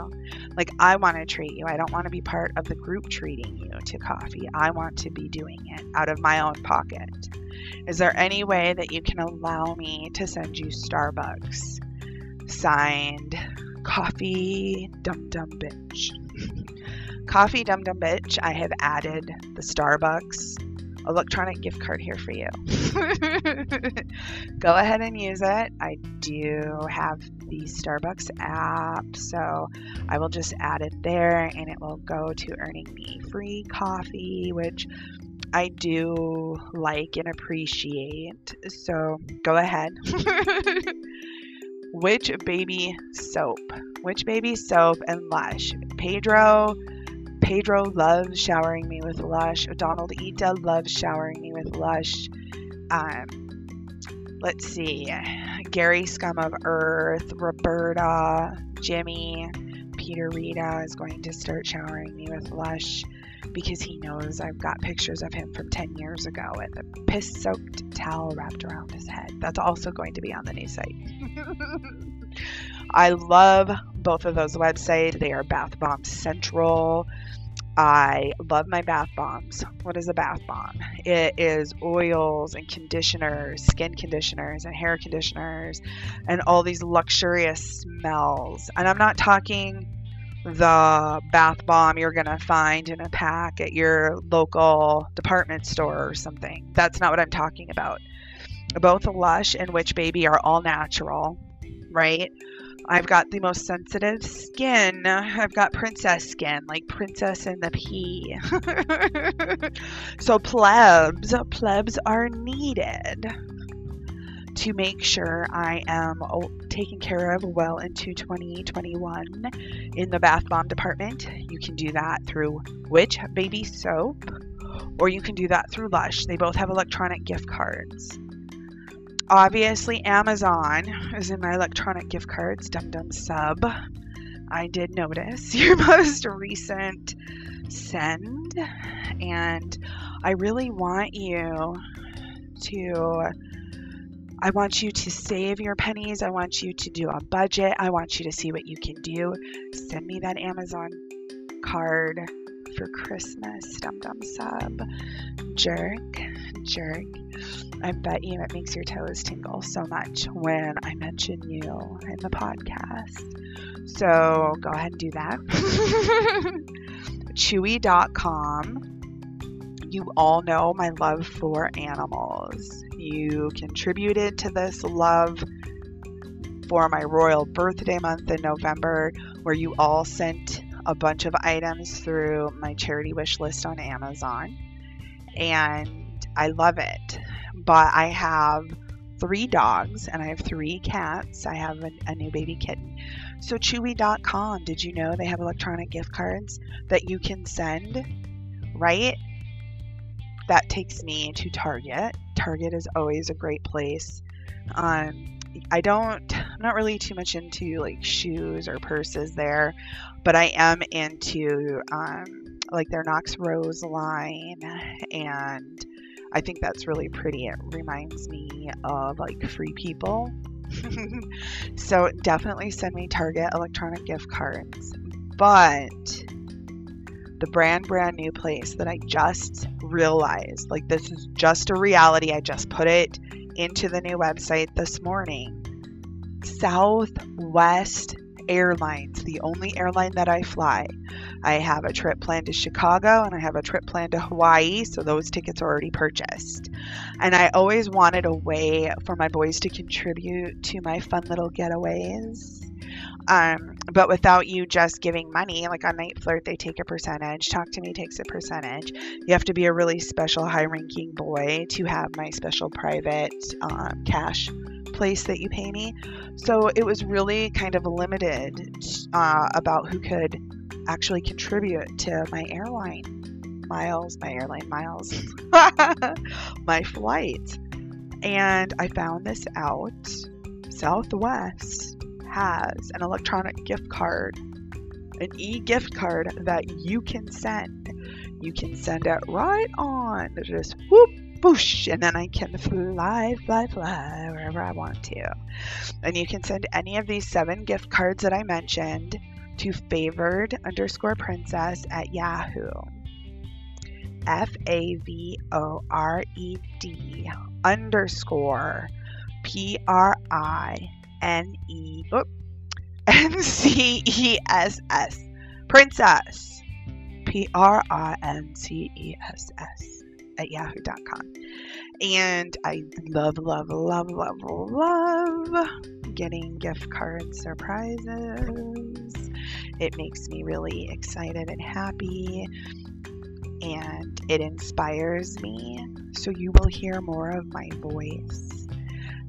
like 0.57 0.71
I 0.79 0.97
want 0.97 1.17
to 1.17 1.27
treat 1.27 1.57
you. 1.57 1.67
I 1.67 1.77
don't 1.77 1.93
want 1.93 2.05
to 2.05 2.11
be 2.11 2.21
part 2.21 2.53
of 2.57 2.65
the 2.65 2.75
group 2.75 3.09
treating 3.09 3.57
you 3.57 3.71
to 3.85 3.99
coffee. 3.99 4.49
I 4.55 4.71
want 4.71 4.99
to 4.99 5.11
be 5.11 5.29
doing 5.29 5.59
it 5.67 5.85
out 5.95 6.09
of 6.09 6.19
my 6.19 6.41
own 6.41 6.55
pocket. 6.63 7.11
Is 7.87 7.99
there 7.99 8.17
any 8.17 8.45
way 8.45 8.75
that 8.75 8.93
you 8.93 9.03
can 9.03 9.19
allow 9.19 9.75
me 9.75 10.11
to 10.15 10.27
send 10.27 10.59
you 10.59 10.67
Starbucks? 10.67 11.81
Signed, 12.51 13.35
Coffee 13.83 14.91
Dum 15.03 15.29
Dum 15.31 15.51
Bitch. 15.51 16.11
Coffee 17.27 17.65
Dum 17.65 17.83
Dum 17.83 17.99
Bitch, 17.99 18.39
I 18.43 18.53
have 18.53 18.73
added 18.81 19.31
the 19.55 19.63
Starbucks 19.63 20.76
electronic 21.07 21.61
gift 21.61 21.81
card 21.81 22.01
here 22.01 22.17
for 22.17 22.33
you. 22.33 22.49
Go 24.59 24.75
ahead 24.75 25.01
and 25.01 25.21
use 25.21 25.41
it. 25.43 25.73
I 25.81 25.97
do 26.21 26.81
have 26.91 27.21
the 27.49 27.63
Starbucks 27.63 28.31
app, 28.41 29.17
so 29.17 29.69
I 30.09 30.19
will 30.19 30.29
just 30.29 30.55
add 30.59 30.83
it 30.83 30.95
there 31.03 31.51
and 31.55 31.69
it 31.69 31.81
will 31.81 31.99
go 31.99 32.33
to 32.33 32.59
earning 32.59 32.93
me 32.93 33.21
free 33.31 33.65
coffee, 33.69 34.53
which 34.53 34.87
I 35.53 35.69
do 35.69 36.59
like 36.73 37.17
and 37.17 37.29
appreciate. 37.29 38.55
So 38.69 39.19
go 39.43 39.57
ahead. 39.57 39.93
Witch 41.93 42.31
Baby 42.45 42.97
Soap? 43.13 43.61
Witch 44.03 44.27
Baby 44.27 44.57
Soap 44.57 44.99
and 45.09 45.23
Lush? 45.29 45.73
Pedro 45.97 46.75
Pedro 47.47 47.85
loves 47.85 48.41
showering 48.41 48.89
me 48.89 49.01
with 49.03 49.21
Lush. 49.21 49.69
Donald 49.77 50.11
Ita 50.21 50.55
loves 50.63 50.91
showering 50.91 51.41
me 51.41 51.53
with 51.53 51.77
Lush. 51.77 52.29
Um, 52.91 53.69
let's 54.41 54.67
see. 54.67 55.15
Gary 55.71 56.07
Scum 56.07 56.41
of 56.41 56.53
Earth, 56.65 57.33
Roberta, 57.37 58.59
Jimmy, 58.81 59.49
Peter 59.97 60.29
Rita 60.29 60.83
is 60.85 60.97
going 60.97 61.23
to 61.23 61.33
start 61.33 61.69
showering 61.69 62.17
me 62.17 62.27
with 62.29 62.51
Lush 62.51 63.05
because 63.53 63.81
he 63.81 63.99
knows 63.99 64.41
I've 64.41 64.59
got 64.59 64.81
pictures 64.81 65.23
of 65.23 65.33
him 65.33 65.55
from 65.55 65.71
10 65.71 65.95
years 65.99 66.27
ago 66.27 66.51
and 66.61 66.75
the 66.75 66.83
piss 67.07 67.33
soaked 67.33 67.95
towel 67.95 68.35
wrapped 68.37 68.65
around 68.65 68.91
his 68.91 69.07
head. 69.07 69.31
That's 69.39 69.61
also 69.61 69.93
going 69.93 70.15
to 70.15 70.21
be 70.21 70.35
on 70.35 70.45
the 70.45 70.53
new 70.53 70.67
site. 70.67 70.97
I 72.91 73.11
love 73.11 73.71
both 73.95 74.25
of 74.25 74.35
those 74.35 74.57
websites. 74.57 75.19
They 75.19 75.33
are 75.33 75.45
Bath 75.45 75.79
Bomb 75.79 76.03
Central. 76.03 77.07
I 77.77 78.33
love 78.51 78.67
my 78.69 78.81
bath 78.83 79.11
bombs. 79.15 79.63
What 79.83 79.97
is 79.97 80.09
a 80.09 80.15
bath 80.15 80.41
bomb? 80.47 80.79
It 81.05 81.35
is 81.37 81.75
oils 81.83 82.55
and 82.55 82.67
conditioners, 82.67 83.65
skin 83.67 83.95
conditioners 83.95 84.65
and 84.65 84.75
hair 84.75 84.97
conditioners, 84.97 85.81
and 86.27 86.41
all 86.47 86.63
these 86.63 86.83
luxurious 86.83 87.83
smells. 87.83 88.71
And 88.77 88.89
I'm 88.89 88.99
not 88.99 89.19
talking 89.19 89.87
the 90.45 91.21
bath 91.33 91.67
bomb 91.67 91.99
you're 91.99 92.13
going 92.13 92.27
to 92.27 92.39
find 92.39 92.89
in 92.89 93.01
a 93.01 93.09
pack 93.11 93.61
at 93.61 93.73
your 93.73 94.21
local 94.31 95.07
department 95.15 95.67
store 95.67 96.09
or 96.09 96.15
something. 96.15 96.71
That's 96.73 97.01
not 97.01 97.11
what 97.11 97.21
I'm 97.21 97.31
talking 97.31 97.71
about. 97.71 98.01
Both 98.81 99.07
Lush 99.07 99.55
and 99.59 99.71
Witch 99.71 99.95
Baby 99.95 100.27
are 100.27 100.39
all 100.43 100.63
natural, 100.63 101.39
right? 101.91 102.31
I've 102.89 103.07
got 103.07 103.31
the 103.31 103.41
most 103.41 103.67
sensitive 103.67 104.25
skin. 104.25 105.07
I've 105.07 105.53
got 105.53 105.73
princess 105.73 106.29
skin, 106.29 106.65
like 106.69 106.87
princess 106.87 107.47
in 107.47 107.59
the 107.61 107.71
pea. 107.71 108.39
so 110.21 110.39
plebs, 110.39 111.35
plebs 111.51 111.99
are 112.07 112.29
needed 112.29 113.27
to 114.55 114.73
make 114.73 115.03
sure 115.03 115.47
I 115.51 115.83
am 115.89 116.23
taken 116.69 116.99
care 117.01 117.33
of 117.33 117.43
well 117.43 117.79
into 117.79 118.15
2021 118.15 119.27
in 119.97 120.11
the 120.11 120.21
bath 120.21 120.49
bomb 120.49 120.69
department. 120.69 121.29
You 121.51 121.59
can 121.59 121.75
do 121.75 121.93
that 121.93 122.25
through 122.27 122.61
Witch 122.89 123.19
Baby 123.35 123.65
Soap 123.65 124.31
or 124.99 125.09
you 125.09 125.21
can 125.21 125.35
do 125.35 125.49
that 125.49 125.71
through 125.71 125.89
Lush. 125.89 126.27
They 126.27 126.37
both 126.37 126.57
have 126.57 126.71
electronic 126.71 127.25
gift 127.25 127.47
cards. 127.47 128.19
Obviously, 129.29 130.05
Amazon 130.05 130.89
is 131.17 131.31
in 131.31 131.41
my 131.41 131.55
electronic 131.55 132.09
gift 132.09 132.29
cards, 132.29 132.71
Dum 132.71 132.91
Dum 132.91 133.11
Sub. 133.11 133.59
I 134.49 134.69
did 134.69 134.95
notice 134.95 135.55
your 135.55 135.77
most 135.77 136.25
recent 136.25 137.15
send, 137.69 138.55
and 139.21 139.79
I 140.23 140.33
really 140.33 140.71
want 140.71 141.15
you 141.15 141.77
to 142.63 143.31
I 144.41 144.51
want 144.51 144.83
you 144.83 144.93
to 144.93 145.11
save 145.11 145.61
your 145.61 145.75
pennies. 145.75 146.23
I 146.23 146.31
want 146.31 146.63
you 146.63 146.73
to 146.75 146.91
do 146.91 147.09
a 147.09 147.21
budget. 147.21 147.75
I 147.79 147.91
want 147.91 148.21
you 148.21 148.27
to 148.27 148.33
see 148.33 148.53
what 148.53 148.67
you 148.67 148.77
can 148.77 149.01
do. 149.03 149.35
Send 149.73 150.07
me 150.07 150.21
that 150.21 150.37
Amazon 150.37 150.91
card 151.65 152.21
for 152.77 152.87
Christmas, 152.87 153.81
Dum 153.81 153.99
Dum 153.99 154.23
Sub. 154.23 154.83
Jerk, 155.55 156.21
jerk. 156.67 157.05
I 157.83 157.93
bet 157.93 158.25
you 158.25 158.41
it 158.43 158.53
makes 158.53 158.75
your 158.75 158.85
toes 158.85 159.23
tingle 159.23 159.63
so 159.63 159.85
much 159.89 160.25
when 160.27 160.75
I 160.83 160.95
mention 160.95 161.49
you 161.49 161.61
in 162.03 162.17
the 162.21 162.31
podcast. 162.31 163.89
So 163.89 164.55
go 164.61 164.71
ahead 164.71 164.93
and 164.93 165.01
do 165.01 165.11
that. 165.13 165.39
Chewy.com. 167.35 168.93
You 169.91 170.13
all 170.17 170.43
know 170.43 170.75
my 170.75 170.91
love 170.99 171.27
for 171.27 171.71
animals 171.77 172.85
you 172.99 173.51
contributed 173.55 174.39
to 174.39 174.51
this 174.51 174.83
love 174.83 175.43
for 176.69 176.89
my 176.89 177.03
royal 177.03 177.45
birthday 177.47 177.99
month 177.99 178.31
in 178.31 178.43
November, 178.43 179.13
where 179.43 179.55
you 179.55 179.75
all 179.79 180.05
sent 180.05 180.61
a 180.85 180.95
bunch 180.95 181.25
of 181.27 181.35
items 181.41 182.01
through 182.01 182.51
my 182.59 182.75
charity 182.75 183.13
wish 183.13 183.39
list 183.39 183.67
on 183.67 183.79
Amazon. 183.79 184.57
And 185.37 186.06
I 186.37 186.49
love 186.49 186.79
it. 186.79 187.19
But 187.55 187.93
I 187.95 188.07
have 188.09 188.65
three 189.19 189.47
dogs 189.47 190.09
and 190.09 190.23
I 190.23 190.27
have 190.27 190.41
three 190.41 190.79
cats. 190.81 191.47
I 191.47 191.55
have 191.55 191.83
a, 191.83 191.91
a 192.07 192.15
new 192.15 192.31
baby 192.31 192.57
kitten. 192.57 192.99
So, 193.41 193.57
Chewy.com, 193.57 194.65
did 194.65 194.83
you 194.83 194.93
know 194.93 195.15
they 195.17 195.27
have 195.27 195.41
electronic 195.41 195.91
gift 195.91 196.13
cards 196.13 196.61
that 196.89 197.09
you 197.09 197.19
can 197.19 197.45
send? 197.47 198.05
Right? 198.75 199.17
That 200.49 200.69
takes 200.69 201.03
me 201.03 201.33
to 201.33 201.51
Target. 201.51 202.17
Target 202.37 202.73
is 202.75 202.87
always 202.95 203.31
a 203.31 203.35
great 203.35 203.65
place. 203.65 204.23
Um, 204.75 205.39
I 205.71 205.81
don't, 205.81 206.37
I'm 206.37 206.61
not 206.61 206.75
really 206.75 206.99
too 206.99 207.15
much 207.15 207.35
into 207.35 207.79
like 207.81 208.05
shoes 208.05 208.69
or 208.69 208.79
purses 208.79 209.35
there, 209.35 209.75
but 210.25 210.37
I 210.37 210.53
am 210.55 210.83
into 210.91 211.81
um, 211.91 212.59
like 212.71 212.89
their 212.91 213.03
Knox 213.05 213.39
Rose 213.39 213.83
line, 213.83 214.61
and 215.11 215.85
I 216.37 216.43
think 216.43 216.61
that's 216.61 216.87
really 216.87 217.09
pretty. 217.09 217.47
It 217.47 217.55
reminds 217.63 218.29
me 218.29 218.71
of 218.85 219.19
like 219.19 219.49
free 219.49 219.73
people. 219.73 220.31
so 221.77 222.11
definitely 222.21 222.71
send 222.71 222.95
me 222.95 223.09
Target 223.09 223.55
electronic 223.55 224.05
gift 224.05 224.29
cards. 224.31 224.93
But 225.39 225.89
the 227.39 227.47
brand 227.51 227.89
brand 227.89 228.19
new 228.19 228.33
place 228.33 228.75
that 228.75 228.87
I 228.87 228.99
just 229.07 229.67
realized 229.81 230.71
like 230.71 230.87
this 230.89 231.11
is 231.11 231.27
just 231.33 231.71
a 231.71 231.75
reality. 231.75 232.33
I 232.33 232.41
just 232.41 232.69
put 232.69 232.87
it 232.87 233.19
into 233.55 233.89
the 233.89 234.03
new 234.03 234.19
website 234.19 234.75
this 234.75 235.01
morning. 235.01 236.43
Southwest 236.45 238.15
Airlines, 238.49 239.23
the 239.25 239.41
only 239.41 239.77
airline 239.77 240.13
that 240.15 240.29
I 240.29 240.43
fly. 240.43 240.87
I 241.43 241.55
have 241.55 241.85
a 241.85 241.93
trip 241.93 242.21
planned 242.21 242.47
to 242.47 242.53
Chicago 242.53 243.25
and 243.25 243.35
I 243.35 243.39
have 243.39 243.57
a 243.57 243.63
trip 243.63 243.87
planned 243.87 244.13
to 244.13 244.21
Hawaii, 244.21 244.85
so 244.85 245.03
those 245.03 245.31
tickets 245.31 245.63
are 245.63 245.69
already 245.69 245.91
purchased. 245.91 246.71
And 247.21 247.35
I 247.35 247.51
always 247.55 247.89
wanted 247.89 248.27
a 248.27 248.35
way 248.35 248.93
for 249.05 249.17
my 249.17 249.29
boys 249.29 249.61
to 249.61 249.69
contribute 249.69 250.63
to 250.65 250.81
my 250.83 251.01
fun 251.01 251.23
little 251.29 251.51
getaways. 251.51 252.66
Um, 253.29 253.77
but 253.93 254.09
without 254.09 254.47
you 254.47 254.67
just 254.67 255.01
giving 255.01 255.33
money, 255.33 255.67
like 255.69 255.85
on 255.85 255.97
Niteflirt, 255.97 256.45
they 256.45 256.57
take 256.57 256.79
a 256.79 256.85
percentage. 256.85 257.49
Talk 257.49 257.71
to 257.73 257.81
Me 257.81 257.93
takes 257.93 258.19
a 258.19 258.25
percentage. 258.25 258.93
You 258.93 259.33
have 259.33 259.45
to 259.45 259.55
be 259.55 259.67
a 259.67 259.73
really 259.73 259.99
special, 259.99 260.47
high 260.47 260.67
ranking 260.67 261.13
boy 261.13 261.67
to 261.71 261.85
have 261.85 262.17
my 262.17 262.31
special 262.31 262.71
private 262.71 263.35
um, 263.63 264.05
cash 264.05 264.49
place 264.93 265.25
that 265.25 265.39
you 265.41 265.49
pay 265.49 265.71
me. 265.73 265.95
So 266.37 266.69
it 266.69 266.85
was 266.85 267.05
really 267.05 267.51
kind 267.51 267.75
of 267.75 267.85
limited 267.85 268.77
uh, 269.13 269.49
about 269.55 269.89
who 269.89 270.01
could 270.01 270.41
actually 270.89 271.21
contribute 271.21 271.99
to 271.99 272.25
my 272.31 272.45
airline 272.49 273.65
miles, 273.69 274.17
my 274.19 274.33
airline 274.33 274.69
miles, 274.69 275.13
my 276.65 276.83
flight. 276.83 277.59
And 278.23 278.73
I 278.79 278.89
found 278.89 279.27
this 279.27 279.45
out. 279.57 279.93
Southwest 280.71 281.97
has 282.31 282.91
an 282.95 283.03
electronic 283.03 283.65
gift 283.65 283.89
card, 283.89 284.37
an 285.21 285.29
e 285.39 285.61
gift 285.61 285.95
card 285.95 286.31
that 286.43 286.69
you 286.71 287.01
can 287.01 287.31
send. 287.31 287.93
You 288.41 288.53
can 288.53 288.77
send 288.77 289.07
it 289.07 289.19
right 289.29 289.71
on, 289.79 290.37
just 290.45 290.77
whoop, 290.91 291.11
boosh, 291.41 291.93
and 291.93 292.03
then 292.03 292.17
I 292.17 292.27
can 292.29 292.57
fly, 292.59 293.35
fly, 293.47 293.67
fly 293.67 294.29
wherever 294.31 294.61
I 294.61 294.73
want 294.73 295.03
to. 295.05 295.31
And 296.03 296.17
you 296.17 296.27
can 296.27 296.43
send 296.43 296.67
any 296.73 296.97
of 296.99 297.07
these 297.07 297.27
seven 297.27 297.65
gift 297.65 297.91
cards 297.91 298.23
that 298.23 298.33
I 298.33 298.43
mentioned 298.43 299.17
to 299.59 299.73
favored 299.73 300.59
underscore 300.65 301.15
princess 301.15 301.85
at 301.91 302.13
Yahoo. 302.13 302.71
F 304.27 304.51
A 304.67 304.97
V 304.97 305.39
O 305.53 305.83
R 305.91 306.25
E 306.37 306.57
D 306.81 307.31
underscore 307.65 308.89
P 309.45 309.79
R 309.87 310.17
I 310.31 310.77
N 311.23 311.55
E 311.69 312.05
N 313.07 313.43
C 313.43 314.03
E 314.05 314.39
S 314.49 314.81
S 314.91 315.19
Princess 315.69 316.61
P 317.27 317.49
R 317.55 317.83
I 317.91 318.17
N 318.23 318.55
C 318.55 318.91
E 318.97 319.17
S 319.21 319.51
S 319.59 320.03
at 320.39 320.51
yahoo.com. 320.51 321.33
And 322.01 322.57
I 322.65 322.83
love, 323.09 323.39
love, 323.39 323.71
love, 323.71 324.11
love, 324.11 324.41
love 324.43 325.69
getting 326.15 326.59
gift 326.59 326.91
card 326.91 327.35
surprises. 327.35 329.31
It 329.79 329.97
makes 329.97 330.29
me 330.29 330.43
really 330.43 330.89
excited 330.91 331.49
and 331.49 331.61
happy 331.61 332.49
and 333.63 334.21
it 334.29 334.41
inspires 334.41 335.41
me. 335.41 335.87
So 336.13 336.31
you 336.31 336.53
will 336.53 336.69
hear 336.69 337.01
more 337.01 337.31
of 337.31 337.47
my 337.53 337.69
voice 337.77 338.66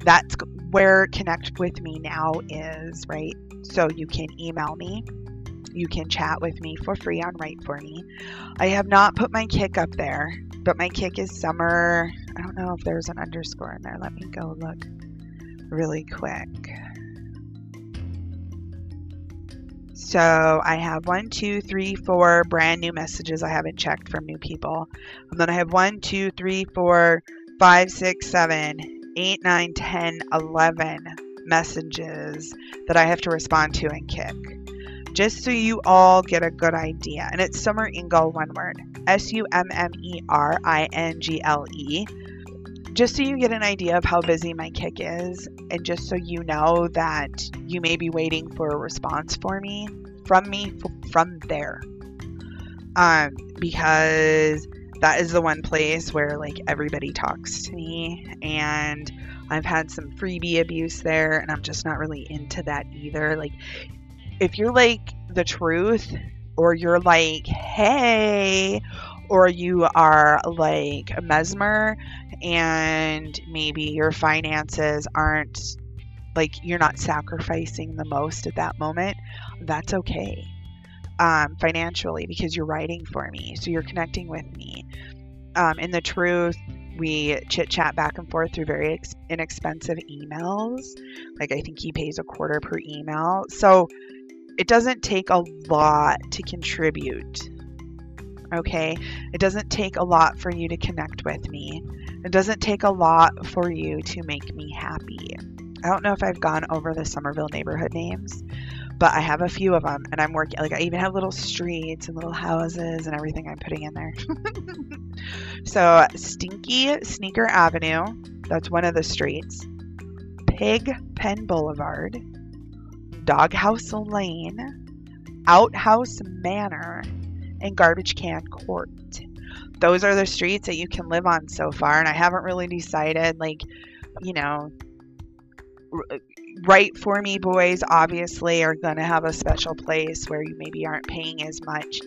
that's 0.00 0.36
where 0.70 1.06
connect 1.08 1.58
with 1.58 1.80
me 1.80 1.98
now 1.98 2.34
is 2.48 3.04
right? 3.08 3.36
So 3.62 3.88
you 3.94 4.06
can 4.06 4.26
email 4.40 4.76
me. 4.76 5.04
You 5.72 5.88
can 5.88 6.08
chat 6.08 6.40
with 6.40 6.60
me 6.60 6.76
for 6.76 6.96
free 6.96 7.22
on 7.22 7.34
write 7.36 7.62
for 7.64 7.78
me. 7.78 8.02
I 8.58 8.68
have 8.68 8.86
not 8.86 9.16
put 9.16 9.30
my 9.32 9.46
Kik 9.46 9.76
up 9.78 9.90
there 9.92 10.32
but 10.68 10.76
my 10.76 10.90
Kik 10.90 11.18
is 11.18 11.40
summer. 11.40 12.12
I 12.36 12.42
don't 12.42 12.54
know 12.54 12.74
if 12.74 12.84
there's 12.84 13.08
an 13.08 13.18
underscore 13.18 13.72
in 13.72 13.80
there. 13.80 13.96
Let 13.98 14.12
me 14.12 14.26
go 14.26 14.54
look 14.58 14.76
really 15.70 16.04
quick. 16.04 16.70
So 19.94 20.60
I 20.62 20.76
have 20.76 21.06
one, 21.06 21.30
two, 21.30 21.62
three, 21.62 21.94
four 21.94 22.44
brand 22.50 22.82
new 22.82 22.92
messages 22.92 23.42
I 23.42 23.48
haven't 23.48 23.78
checked 23.78 24.10
from 24.10 24.26
new 24.26 24.36
people. 24.36 24.90
And 25.30 25.40
then 25.40 25.48
I 25.48 25.54
have 25.54 25.72
one, 25.72 26.00
two, 26.00 26.30
three, 26.32 26.64
four, 26.74 27.22
five, 27.58 27.90
six, 27.90 28.26
seven, 28.26 28.97
8, 29.18 29.42
9, 29.42 29.74
10, 29.74 30.20
11 30.32 31.06
messages 31.44 32.54
that 32.86 32.96
I 32.96 33.04
have 33.04 33.20
to 33.22 33.30
respond 33.30 33.74
to 33.74 33.88
and 33.88 34.06
Kik. 34.06 35.12
Just 35.12 35.42
so 35.42 35.50
you 35.50 35.80
all 35.84 36.22
get 36.22 36.44
a 36.44 36.52
good 36.52 36.72
idea. 36.72 37.28
And 37.32 37.40
it's 37.40 37.60
Summer 37.60 37.90
Ingle, 37.92 38.30
one 38.30 38.52
word 38.54 38.80
S 39.08 39.32
U 39.32 39.44
M 39.50 39.66
M 39.72 39.90
E 40.00 40.20
R 40.28 40.60
I 40.62 40.84
N 40.92 41.20
G 41.20 41.42
L 41.42 41.64
E. 41.72 42.06
Just 42.92 43.16
so 43.16 43.22
you 43.22 43.38
get 43.38 43.52
an 43.52 43.64
idea 43.64 43.98
of 43.98 44.04
how 44.04 44.20
busy 44.20 44.54
my 44.54 44.70
Kik 44.70 45.00
is, 45.00 45.48
and 45.68 45.84
just 45.84 46.08
so 46.08 46.14
you 46.14 46.44
know 46.44 46.86
that 46.92 47.50
you 47.66 47.80
may 47.80 47.96
be 47.96 48.10
waiting 48.10 48.48
for 48.54 48.68
a 48.68 48.76
response 48.76 49.36
for 49.36 49.60
me 49.60 49.88
from 50.26 50.48
me 50.48 50.72
from 51.10 51.40
there. 51.48 51.80
Um, 52.94 53.36
because 53.58 54.68
that 55.00 55.20
is 55.20 55.32
the 55.32 55.40
one 55.40 55.62
place 55.62 56.12
where 56.12 56.38
like 56.38 56.58
everybody 56.66 57.12
talks 57.12 57.64
to 57.64 57.72
me 57.72 58.26
and 58.42 59.10
I've 59.50 59.64
had 59.64 59.90
some 59.90 60.10
freebie 60.16 60.60
abuse 60.60 61.02
there 61.02 61.38
and 61.38 61.50
I'm 61.50 61.62
just 61.62 61.84
not 61.84 61.98
really 61.98 62.26
into 62.28 62.62
that 62.64 62.86
either. 62.92 63.36
Like 63.36 63.52
if 64.40 64.58
you're 64.58 64.72
like 64.72 65.12
the 65.30 65.44
truth 65.44 66.12
or 66.56 66.74
you're 66.74 67.00
like, 67.00 67.46
hey, 67.46 68.80
or 69.28 69.48
you 69.48 69.86
are 69.94 70.40
like 70.44 71.12
a 71.16 71.22
mesmer 71.22 71.96
and 72.42 73.38
maybe 73.48 73.84
your 73.84 74.12
finances 74.12 75.06
aren't 75.14 75.58
like 76.34 76.52
you're 76.62 76.78
not 76.78 76.98
sacrificing 76.98 77.96
the 77.96 78.04
most 78.04 78.46
at 78.46 78.54
that 78.56 78.78
moment, 78.78 79.16
that's 79.62 79.92
okay. 79.92 80.44
Um, 81.18 81.56
financially 81.60 82.26
because 82.26 82.54
you're 82.54 82.66
writing 82.66 83.04
for 83.04 83.28
me, 83.32 83.56
so 83.56 83.70
you're 83.70 83.82
connecting 83.82 84.28
with 84.28 84.44
me. 84.56 84.77
Um, 85.54 85.78
in 85.78 85.90
the 85.90 86.00
truth, 86.00 86.56
we 86.98 87.38
chit 87.48 87.70
chat 87.70 87.94
back 87.94 88.18
and 88.18 88.30
forth 88.30 88.52
through 88.52 88.66
very 88.66 88.94
ex- 88.94 89.14
inexpensive 89.28 89.98
emails. 90.10 90.84
Like 91.38 91.52
I 91.52 91.60
think 91.60 91.78
he 91.78 91.92
pays 91.92 92.18
a 92.18 92.24
quarter 92.24 92.60
per 92.60 92.78
email. 92.84 93.44
So 93.48 93.88
it 94.58 94.66
doesn't 94.66 95.02
take 95.02 95.30
a 95.30 95.44
lot 95.68 96.18
to 96.32 96.42
contribute. 96.42 97.48
Okay? 98.52 98.96
It 99.32 99.38
doesn't 99.38 99.70
take 99.70 99.96
a 99.96 100.04
lot 100.04 100.38
for 100.38 100.50
you 100.50 100.68
to 100.68 100.76
connect 100.76 101.24
with 101.24 101.48
me. 101.48 101.82
It 102.24 102.32
doesn't 102.32 102.60
take 102.60 102.82
a 102.82 102.90
lot 102.90 103.46
for 103.46 103.70
you 103.70 104.02
to 104.02 104.22
make 104.24 104.54
me 104.54 104.72
happy. 104.72 105.36
I 105.84 105.88
don't 105.88 106.02
know 106.02 106.12
if 106.12 106.24
I've 106.24 106.40
gone 106.40 106.64
over 106.70 106.92
the 106.92 107.04
Summerville 107.04 107.48
neighborhood 107.52 107.94
names, 107.94 108.42
but 108.98 109.14
I 109.14 109.20
have 109.20 109.42
a 109.42 109.48
few 109.48 109.74
of 109.74 109.84
them 109.84 110.04
and 110.10 110.20
I'm 110.20 110.32
working 110.32 110.58
like 110.58 110.72
I 110.72 110.80
even 110.80 110.98
have 110.98 111.14
little 111.14 111.30
streets 111.30 112.08
and 112.08 112.16
little 112.16 112.32
houses 112.32 113.06
and 113.06 113.14
everything 113.14 113.48
I'm 113.48 113.58
putting 113.58 113.82
in 113.82 113.94
there. 113.94 114.12
so, 115.64 116.06
Stinky 116.16 117.02
Sneaker 117.04 117.46
Avenue, 117.46 118.06
that's 118.48 118.70
one 118.70 118.84
of 118.84 118.94
the 118.94 119.02
streets. 119.04 119.66
Pig 120.48 120.90
Pen 121.14 121.46
Boulevard, 121.46 122.20
Doghouse 123.24 123.92
Lane, 123.92 125.44
Outhouse 125.46 126.18
Manor, 126.24 127.04
and 127.60 127.76
Garbage 127.76 128.16
Can 128.16 128.44
Court. 128.48 128.90
Those 129.78 130.02
are 130.02 130.16
the 130.16 130.26
streets 130.26 130.66
that 130.66 130.76
you 130.76 130.88
can 130.88 131.08
live 131.08 131.26
on 131.26 131.48
so 131.48 131.70
far, 131.70 132.00
and 132.00 132.08
I 132.08 132.12
haven't 132.12 132.42
really 132.42 132.66
decided, 132.66 133.38
like, 133.38 133.62
you 134.20 134.32
know, 134.32 134.72
right 136.66 136.96
for 136.96 137.20
me 137.22 137.38
boys 137.38 137.82
obviously 137.88 138.64
are 138.64 138.74
going 138.74 138.96
to 138.96 139.02
have 139.02 139.24
a 139.24 139.32
special 139.32 139.74
place 139.74 140.28
where 140.28 140.42
you 140.42 140.54
maybe 140.58 140.86
aren't 140.86 141.06
paying 141.06 141.42
as 141.42 141.60
much 141.64 142.00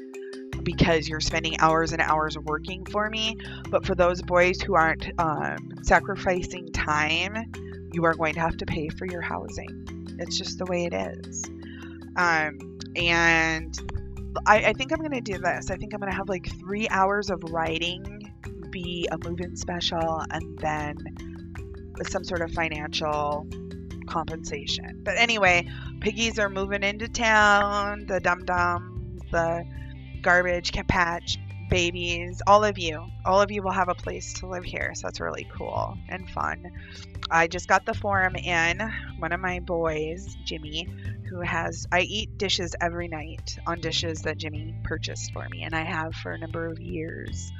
because 0.63 1.07
you're 1.07 1.19
spending 1.19 1.59
hours 1.59 1.91
and 1.91 2.01
hours 2.01 2.37
working 2.37 2.85
for 2.85 3.09
me. 3.09 3.35
But 3.69 3.85
for 3.85 3.95
those 3.95 4.21
boys 4.21 4.61
who 4.61 4.75
aren't 4.75 5.07
um, 5.19 5.71
sacrificing 5.81 6.71
time, 6.71 7.51
you 7.93 8.05
are 8.05 8.13
going 8.13 8.33
to 8.35 8.39
have 8.39 8.57
to 8.57 8.65
pay 8.65 8.89
for 8.89 9.05
your 9.05 9.21
housing. 9.21 10.17
It's 10.19 10.37
just 10.37 10.59
the 10.59 10.65
way 10.65 10.85
it 10.85 10.93
is. 10.93 11.43
Um, 12.15 12.77
and 12.95 13.75
I, 14.45 14.65
I 14.65 14.73
think 14.73 14.91
I'm 14.91 14.99
going 14.99 15.11
to 15.11 15.21
do 15.21 15.39
this. 15.39 15.71
I 15.71 15.77
think 15.77 15.93
I'm 15.93 15.99
going 15.99 16.11
to 16.11 16.17
have 16.17 16.29
like 16.29 16.47
three 16.59 16.87
hours 16.89 17.29
of 17.29 17.43
writing 17.45 18.31
be 18.71 19.07
a 19.11 19.17
move 19.27 19.41
in 19.41 19.55
special 19.55 20.23
and 20.31 20.57
then 20.59 20.95
some 22.07 22.23
sort 22.23 22.41
of 22.41 22.49
financial 22.51 23.45
compensation. 24.11 25.01
But 25.03 25.17
anyway, 25.17 25.67
piggies 26.01 26.37
are 26.37 26.49
moving 26.49 26.83
into 26.83 27.07
town. 27.07 28.05
The 28.07 28.19
dum 28.19 28.45
dums, 28.45 29.21
the 29.31 29.63
garbage 30.21 30.73
patch 30.87 31.37
babies, 31.69 32.41
all 32.45 32.65
of 32.65 32.77
you, 32.77 33.05
all 33.25 33.41
of 33.41 33.49
you 33.49 33.63
will 33.63 33.71
have 33.71 33.87
a 33.87 33.95
place 33.95 34.33
to 34.33 34.47
live 34.47 34.65
here. 34.65 34.91
So 34.93 35.07
that's 35.07 35.21
really 35.21 35.47
cool 35.57 35.97
and 36.09 36.29
fun. 36.29 36.65
I 37.31 37.47
just 37.47 37.69
got 37.69 37.85
the 37.85 37.93
form 37.93 38.35
in. 38.35 38.79
One 39.19 39.31
of 39.31 39.39
my 39.39 39.61
boys, 39.61 40.35
Jimmy, 40.43 40.89
who 41.29 41.39
has, 41.39 41.87
I 41.93 42.01
eat 42.01 42.37
dishes 42.37 42.75
every 42.81 43.07
night 43.07 43.57
on 43.65 43.79
dishes 43.79 44.23
that 44.23 44.37
Jimmy 44.37 44.75
purchased 44.83 45.31
for 45.31 45.47
me, 45.47 45.63
and 45.63 45.73
I 45.73 45.83
have 45.83 46.13
for 46.13 46.33
a 46.33 46.37
number 46.37 46.67
of 46.67 46.81
years. 46.81 47.53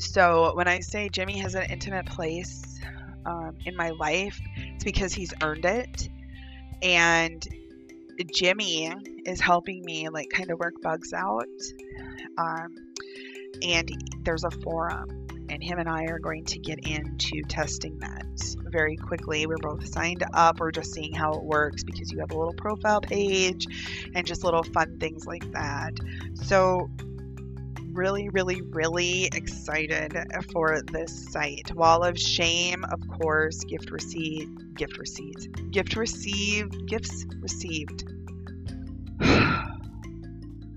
So 0.00 0.52
when 0.56 0.66
I 0.66 0.80
say 0.80 1.08
Jimmy 1.08 1.38
has 1.38 1.54
an 1.54 1.70
intimate 1.70 2.06
place 2.06 2.80
um, 3.26 3.56
in 3.64 3.76
my 3.76 3.90
life, 3.90 4.40
it's 4.56 4.84
because 4.84 5.12
he's 5.12 5.32
earned 5.42 5.64
it. 5.64 6.08
And 6.82 7.46
Jimmy 8.34 8.92
is 9.24 9.40
helping 9.40 9.84
me 9.84 10.08
like 10.08 10.30
kind 10.30 10.50
of 10.50 10.58
work 10.58 10.80
bugs 10.82 11.12
out. 11.12 11.46
Um, 12.36 12.74
and 13.62 13.90
there's 14.22 14.44
a 14.44 14.50
forum, 14.50 15.26
and 15.48 15.62
him 15.62 15.78
and 15.78 15.88
I 15.88 16.04
are 16.04 16.18
going 16.18 16.44
to 16.46 16.58
get 16.58 16.86
into 16.86 17.42
testing 17.42 17.98
that 17.98 18.26
very 18.70 18.96
quickly. 18.96 19.46
We're 19.46 19.58
both 19.58 19.86
signed 19.88 20.24
up. 20.34 20.60
We're 20.60 20.70
just 20.70 20.92
seeing 20.92 21.12
how 21.14 21.32
it 21.32 21.42
works 21.42 21.82
because 21.82 22.12
you 22.12 22.18
have 22.20 22.30
a 22.30 22.38
little 22.38 22.54
profile 22.54 23.00
page 23.00 23.66
and 24.14 24.26
just 24.26 24.44
little 24.44 24.62
fun 24.62 24.98
things 24.98 25.26
like 25.26 25.50
that. 25.52 25.94
So 26.34 26.90
really, 27.92 28.28
really, 28.28 28.62
really 28.62 29.26
excited 29.26 30.16
for 30.52 30.80
this 30.82 31.30
site. 31.30 31.74
Wall 31.74 32.04
of 32.04 32.18
Shame, 32.18 32.84
of 32.84 33.00
course, 33.08 33.64
gift 33.64 33.90
receipt, 33.90 34.48
gift 34.74 34.98
receipts, 34.98 35.46
gift 35.70 35.96
received, 35.96 36.86
gifts 36.86 37.24
received. 37.40 38.04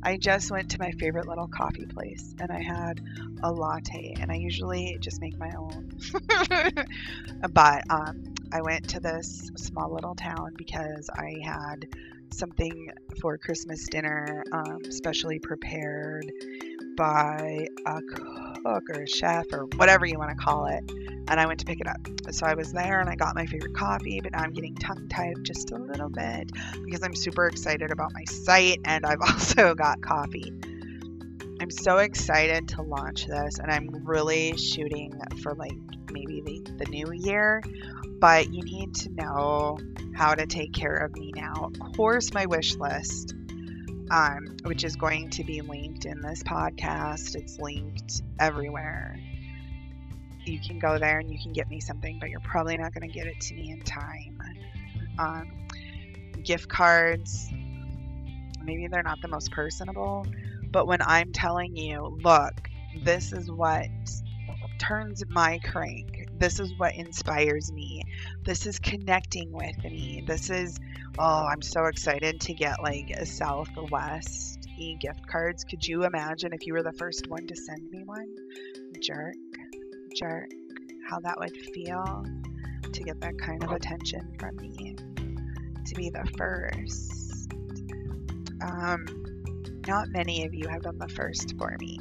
I 0.04 0.18
just 0.18 0.50
went 0.50 0.72
to 0.72 0.80
my 0.80 0.92
favorite 0.92 1.28
little 1.28 1.48
coffee 1.48 1.86
place 1.86 2.34
and 2.40 2.52
I 2.52 2.62
had 2.62 3.02
a 3.44 3.52
latte, 3.52 4.16
and 4.20 4.32
I 4.32 4.36
usually 4.36 4.98
just 5.00 5.22
make 5.22 5.38
my 5.38 5.52
own. 5.58 5.92
but 7.54 7.84
um, 7.90 8.24
I 8.52 8.62
went 8.62 8.90
to 8.90 9.00
this 9.00 9.52
small 9.56 9.94
little 9.94 10.16
town 10.16 10.54
because 10.58 11.10
I 11.14 11.36
had 11.44 11.88
something 12.34 12.90
for 13.20 13.38
Christmas 13.38 13.88
dinner, 13.88 14.44
um, 14.52 14.92
specially 14.92 15.40
prepared 15.40 16.32
by 16.96 17.68
a 17.86 18.02
cook 18.02 18.90
or 18.90 19.02
a 19.02 19.08
chef 19.08 19.46
or 19.52 19.66
whatever 19.76 20.06
you 20.06 20.18
want 20.18 20.30
to 20.30 20.44
call 20.44 20.66
it. 20.66 20.84
And 21.28 21.40
I 21.40 21.46
went 21.46 21.60
to 21.60 21.66
pick 21.66 21.80
it 21.80 21.88
up. 21.88 22.00
So 22.32 22.46
I 22.46 22.56
was 22.56 22.72
there 22.72 23.00
and 23.00 23.10
I 23.10 23.16
got 23.16 23.36
my 23.36 23.46
favorite 23.46 23.76
coffee, 23.76 24.20
but 24.22 24.34
now 24.34 24.40
I'm 24.40 24.54
getting 24.54 24.76
tongue 24.76 25.08
tied 25.10 25.44
just 25.44 25.72
a 25.72 25.78
little 25.78 26.10
bit 26.10 26.52
because 26.84 27.04
I'm 27.04 27.16
super 27.16 27.48
excited 27.48 27.92
about 27.92 28.12
my 28.14 28.24
site 28.26 28.80
and 28.86 29.06
I've 29.06 29.22
also 29.28 29.76
got 29.76 30.02
coffee. 30.02 30.52
I'm 31.62 31.72
so 31.72 31.98
excited 31.98 32.70
to 32.70 32.82
launch 32.82 33.28
this 33.28 33.60
and 33.60 33.72
I'm 33.72 33.90
really 34.04 34.58
shooting 34.58 35.14
for 35.44 35.54
like 35.54 35.78
maybe 36.12 36.42
the, 36.42 36.72
the 36.78 36.86
new 36.86 37.12
year. 37.14 37.62
But 38.20 38.54
you 38.54 38.64
need 38.64 38.94
to 38.96 39.10
know 39.14 39.80
how 40.16 40.36
to 40.36 40.46
take 40.46 40.74
care 40.74 40.96
of 40.96 41.14
me 41.14 41.32
now. 41.36 41.72
Of 41.82 41.96
course, 41.96 42.34
my 42.34 42.46
wish 42.46 42.76
list 42.76 43.34
um, 44.12 44.58
which 44.66 44.84
is 44.84 44.96
going 44.98 45.30
to 45.32 45.44
be 45.44 45.62
linked 45.62 46.06
in 46.06 46.22
this 46.22 46.44
podcast. 46.44 47.34
It's 47.36 47.58
linked 47.58 48.22
everywhere. 48.40 49.18
You 50.44 50.60
can 50.60 50.80
go 50.80 50.98
there 50.98 51.20
and 51.20 51.32
you 51.32 51.40
can 51.42 51.54
get 51.54 51.70
me 51.70 51.80
something, 51.80 52.20
but 52.20 52.30
you're 52.30 52.42
probably 52.42 52.76
not 52.76 52.94
going 52.94 53.10
to 53.10 53.14
get 53.14 53.26
it 53.26 53.40
to 53.40 53.56
me 53.56 53.72
in 53.72 53.80
time. 53.82 54.42
Um, 55.18 55.68
gift 56.44 56.68
cards, 56.68 57.50
maybe 58.62 58.88
they're 58.88 59.04
not 59.04 59.22
the 59.22 59.30
most 59.30 59.52
personable, 59.52 60.26
but 60.72 60.88
when 60.88 61.02
I'm 61.02 61.32
telling 61.32 61.78
you, 61.78 62.20
look, 62.22 62.70
this 63.04 63.32
is 63.32 63.50
what 63.50 63.88
turns 64.78 65.24
my 65.30 65.60
crank. 65.60 66.21
This 66.42 66.60
is 66.60 66.74
what 66.76 66.96
inspires 66.96 67.72
me. 67.72 68.02
This 68.44 68.66
is 68.66 68.80
connecting 68.80 69.52
with 69.52 69.78
me. 69.84 70.24
This 70.26 70.50
is, 70.50 70.80
oh, 71.20 71.46
I'm 71.46 71.62
so 71.62 71.86
excited 71.86 72.42
to 72.42 72.54
get 72.56 72.82
like 72.82 73.12
a 73.12 73.28
Southwest 73.28 74.68
e 74.76 74.98
gift 75.00 75.28
cards. 75.28 75.64
Could 75.64 75.88
you 75.88 76.04
imagine 76.04 76.52
if 76.52 76.66
you 76.66 76.74
were 76.74 76.82
the 76.82 76.94
first 76.94 77.28
one 77.28 77.46
to 77.46 77.56
send 77.56 77.92
me 77.92 78.02
one? 78.06 78.26
Jerk, 79.04 79.36
jerk, 80.16 80.50
how 81.08 81.20
that 81.20 81.40
would 81.40 81.56
feel 81.76 82.26
to 82.92 83.04
get 83.04 83.22
that 83.22 83.38
kind 83.38 83.64
of 83.64 83.72
attention 83.74 84.36
from 84.40 84.56
me. 84.56 84.96
To 85.86 85.96
be 85.96 86.10
the 86.10 86.28
first. 86.40 87.54
Um, 88.64 89.06
not 89.86 90.08
many 90.10 90.44
of 90.48 90.56
you 90.56 90.68
have 90.70 90.82
been 90.82 90.98
the 90.98 91.08
first 91.08 91.56
for 91.60 91.78
me. 91.80 92.00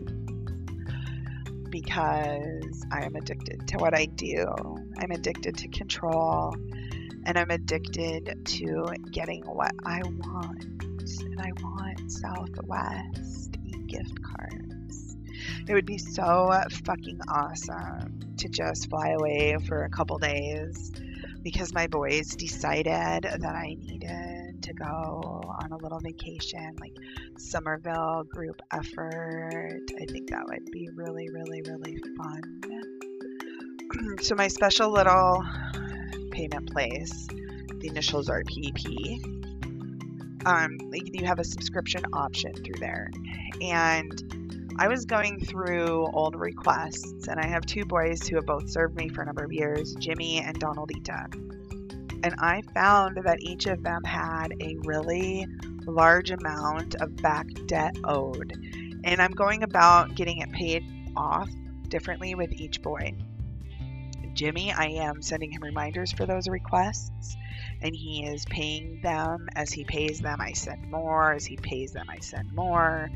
because 1.82 2.86
I 2.90 3.04
am 3.04 3.16
addicted 3.16 3.68
to 3.68 3.76
what 3.76 3.92
I 3.92 4.06
do. 4.06 4.46
I'm 4.98 5.10
addicted 5.10 5.58
to 5.58 5.68
control 5.68 6.56
and 7.26 7.36
I'm 7.36 7.50
addicted 7.50 8.46
to 8.46 8.86
getting 9.10 9.44
what 9.44 9.72
I 9.84 10.00
want. 10.02 10.64
And 10.64 11.38
I 11.38 11.52
want 11.62 12.10
Southwest 12.10 13.58
gift 13.88 14.22
cards. 14.22 15.18
It 15.68 15.74
would 15.74 15.84
be 15.84 15.98
so 15.98 16.58
fucking 16.86 17.20
awesome 17.28 18.20
to 18.38 18.48
just 18.48 18.88
fly 18.88 19.10
away 19.10 19.58
for 19.66 19.84
a 19.84 19.90
couple 19.90 20.16
days 20.16 20.92
because 21.42 21.74
my 21.74 21.88
boys 21.88 22.28
decided 22.36 23.22
that 23.22 23.54
I 23.54 23.76
needed 23.78 24.25
to 24.66 24.74
go 24.74 25.42
on 25.62 25.70
a 25.70 25.76
little 25.76 26.00
vacation, 26.00 26.76
like 26.80 26.96
Summerville 27.38 28.24
group 28.24 28.60
effort. 28.72 29.80
I 30.00 30.04
think 30.06 30.30
that 30.30 30.44
would 30.48 30.70
be 30.72 30.88
really, 30.94 31.28
really, 31.30 31.62
really 31.62 32.02
fun. 32.16 32.60
so, 34.20 34.34
my 34.34 34.48
special 34.48 34.90
little 34.90 35.44
payment 36.32 36.72
place, 36.72 37.28
the 37.28 37.86
initials 37.88 38.28
are 38.28 38.42
PP. 38.42 39.34
Um, 40.46 40.78
you 40.92 41.24
have 41.26 41.38
a 41.38 41.44
subscription 41.44 42.02
option 42.12 42.52
through 42.54 42.80
there. 42.80 43.10
And 43.60 44.74
I 44.78 44.88
was 44.88 45.04
going 45.04 45.40
through 45.40 46.08
old 46.12 46.34
requests, 46.34 47.28
and 47.28 47.38
I 47.38 47.46
have 47.46 47.66
two 47.66 47.84
boys 47.84 48.26
who 48.26 48.36
have 48.36 48.46
both 48.46 48.68
served 48.68 48.96
me 48.96 49.08
for 49.08 49.22
a 49.22 49.26
number 49.26 49.44
of 49.44 49.52
years 49.52 49.94
Jimmy 49.94 50.38
and 50.38 50.58
Donaldita 50.58 51.45
and 52.26 52.34
I 52.40 52.60
found 52.74 53.18
that 53.18 53.40
each 53.40 53.66
of 53.66 53.84
them 53.84 54.02
had 54.02 54.48
a 54.60 54.76
really 54.84 55.46
large 55.86 56.32
amount 56.32 56.96
of 56.96 57.14
back 57.22 57.46
debt 57.66 57.96
owed. 58.02 58.52
And 59.04 59.22
I'm 59.22 59.30
going 59.30 59.62
about 59.62 60.16
getting 60.16 60.38
it 60.38 60.50
paid 60.50 60.84
off 61.16 61.48
differently 61.86 62.34
with 62.34 62.50
each 62.50 62.82
boy. 62.82 63.14
Jimmy, 64.34 64.72
I 64.72 64.86
am 64.86 65.22
sending 65.22 65.52
him 65.52 65.62
reminders 65.62 66.10
for 66.10 66.26
those 66.26 66.48
requests, 66.48 67.36
and 67.80 67.94
he 67.94 68.26
is 68.26 68.44
paying 68.46 69.00
them. 69.02 69.48
As 69.54 69.70
he 69.70 69.84
pays 69.84 70.18
them, 70.18 70.40
I 70.40 70.52
send 70.52 70.90
more. 70.90 71.32
As 71.32 71.46
he 71.46 71.56
pays 71.56 71.92
them, 71.92 72.06
I 72.08 72.18
send 72.18 72.52
more. 72.52 73.08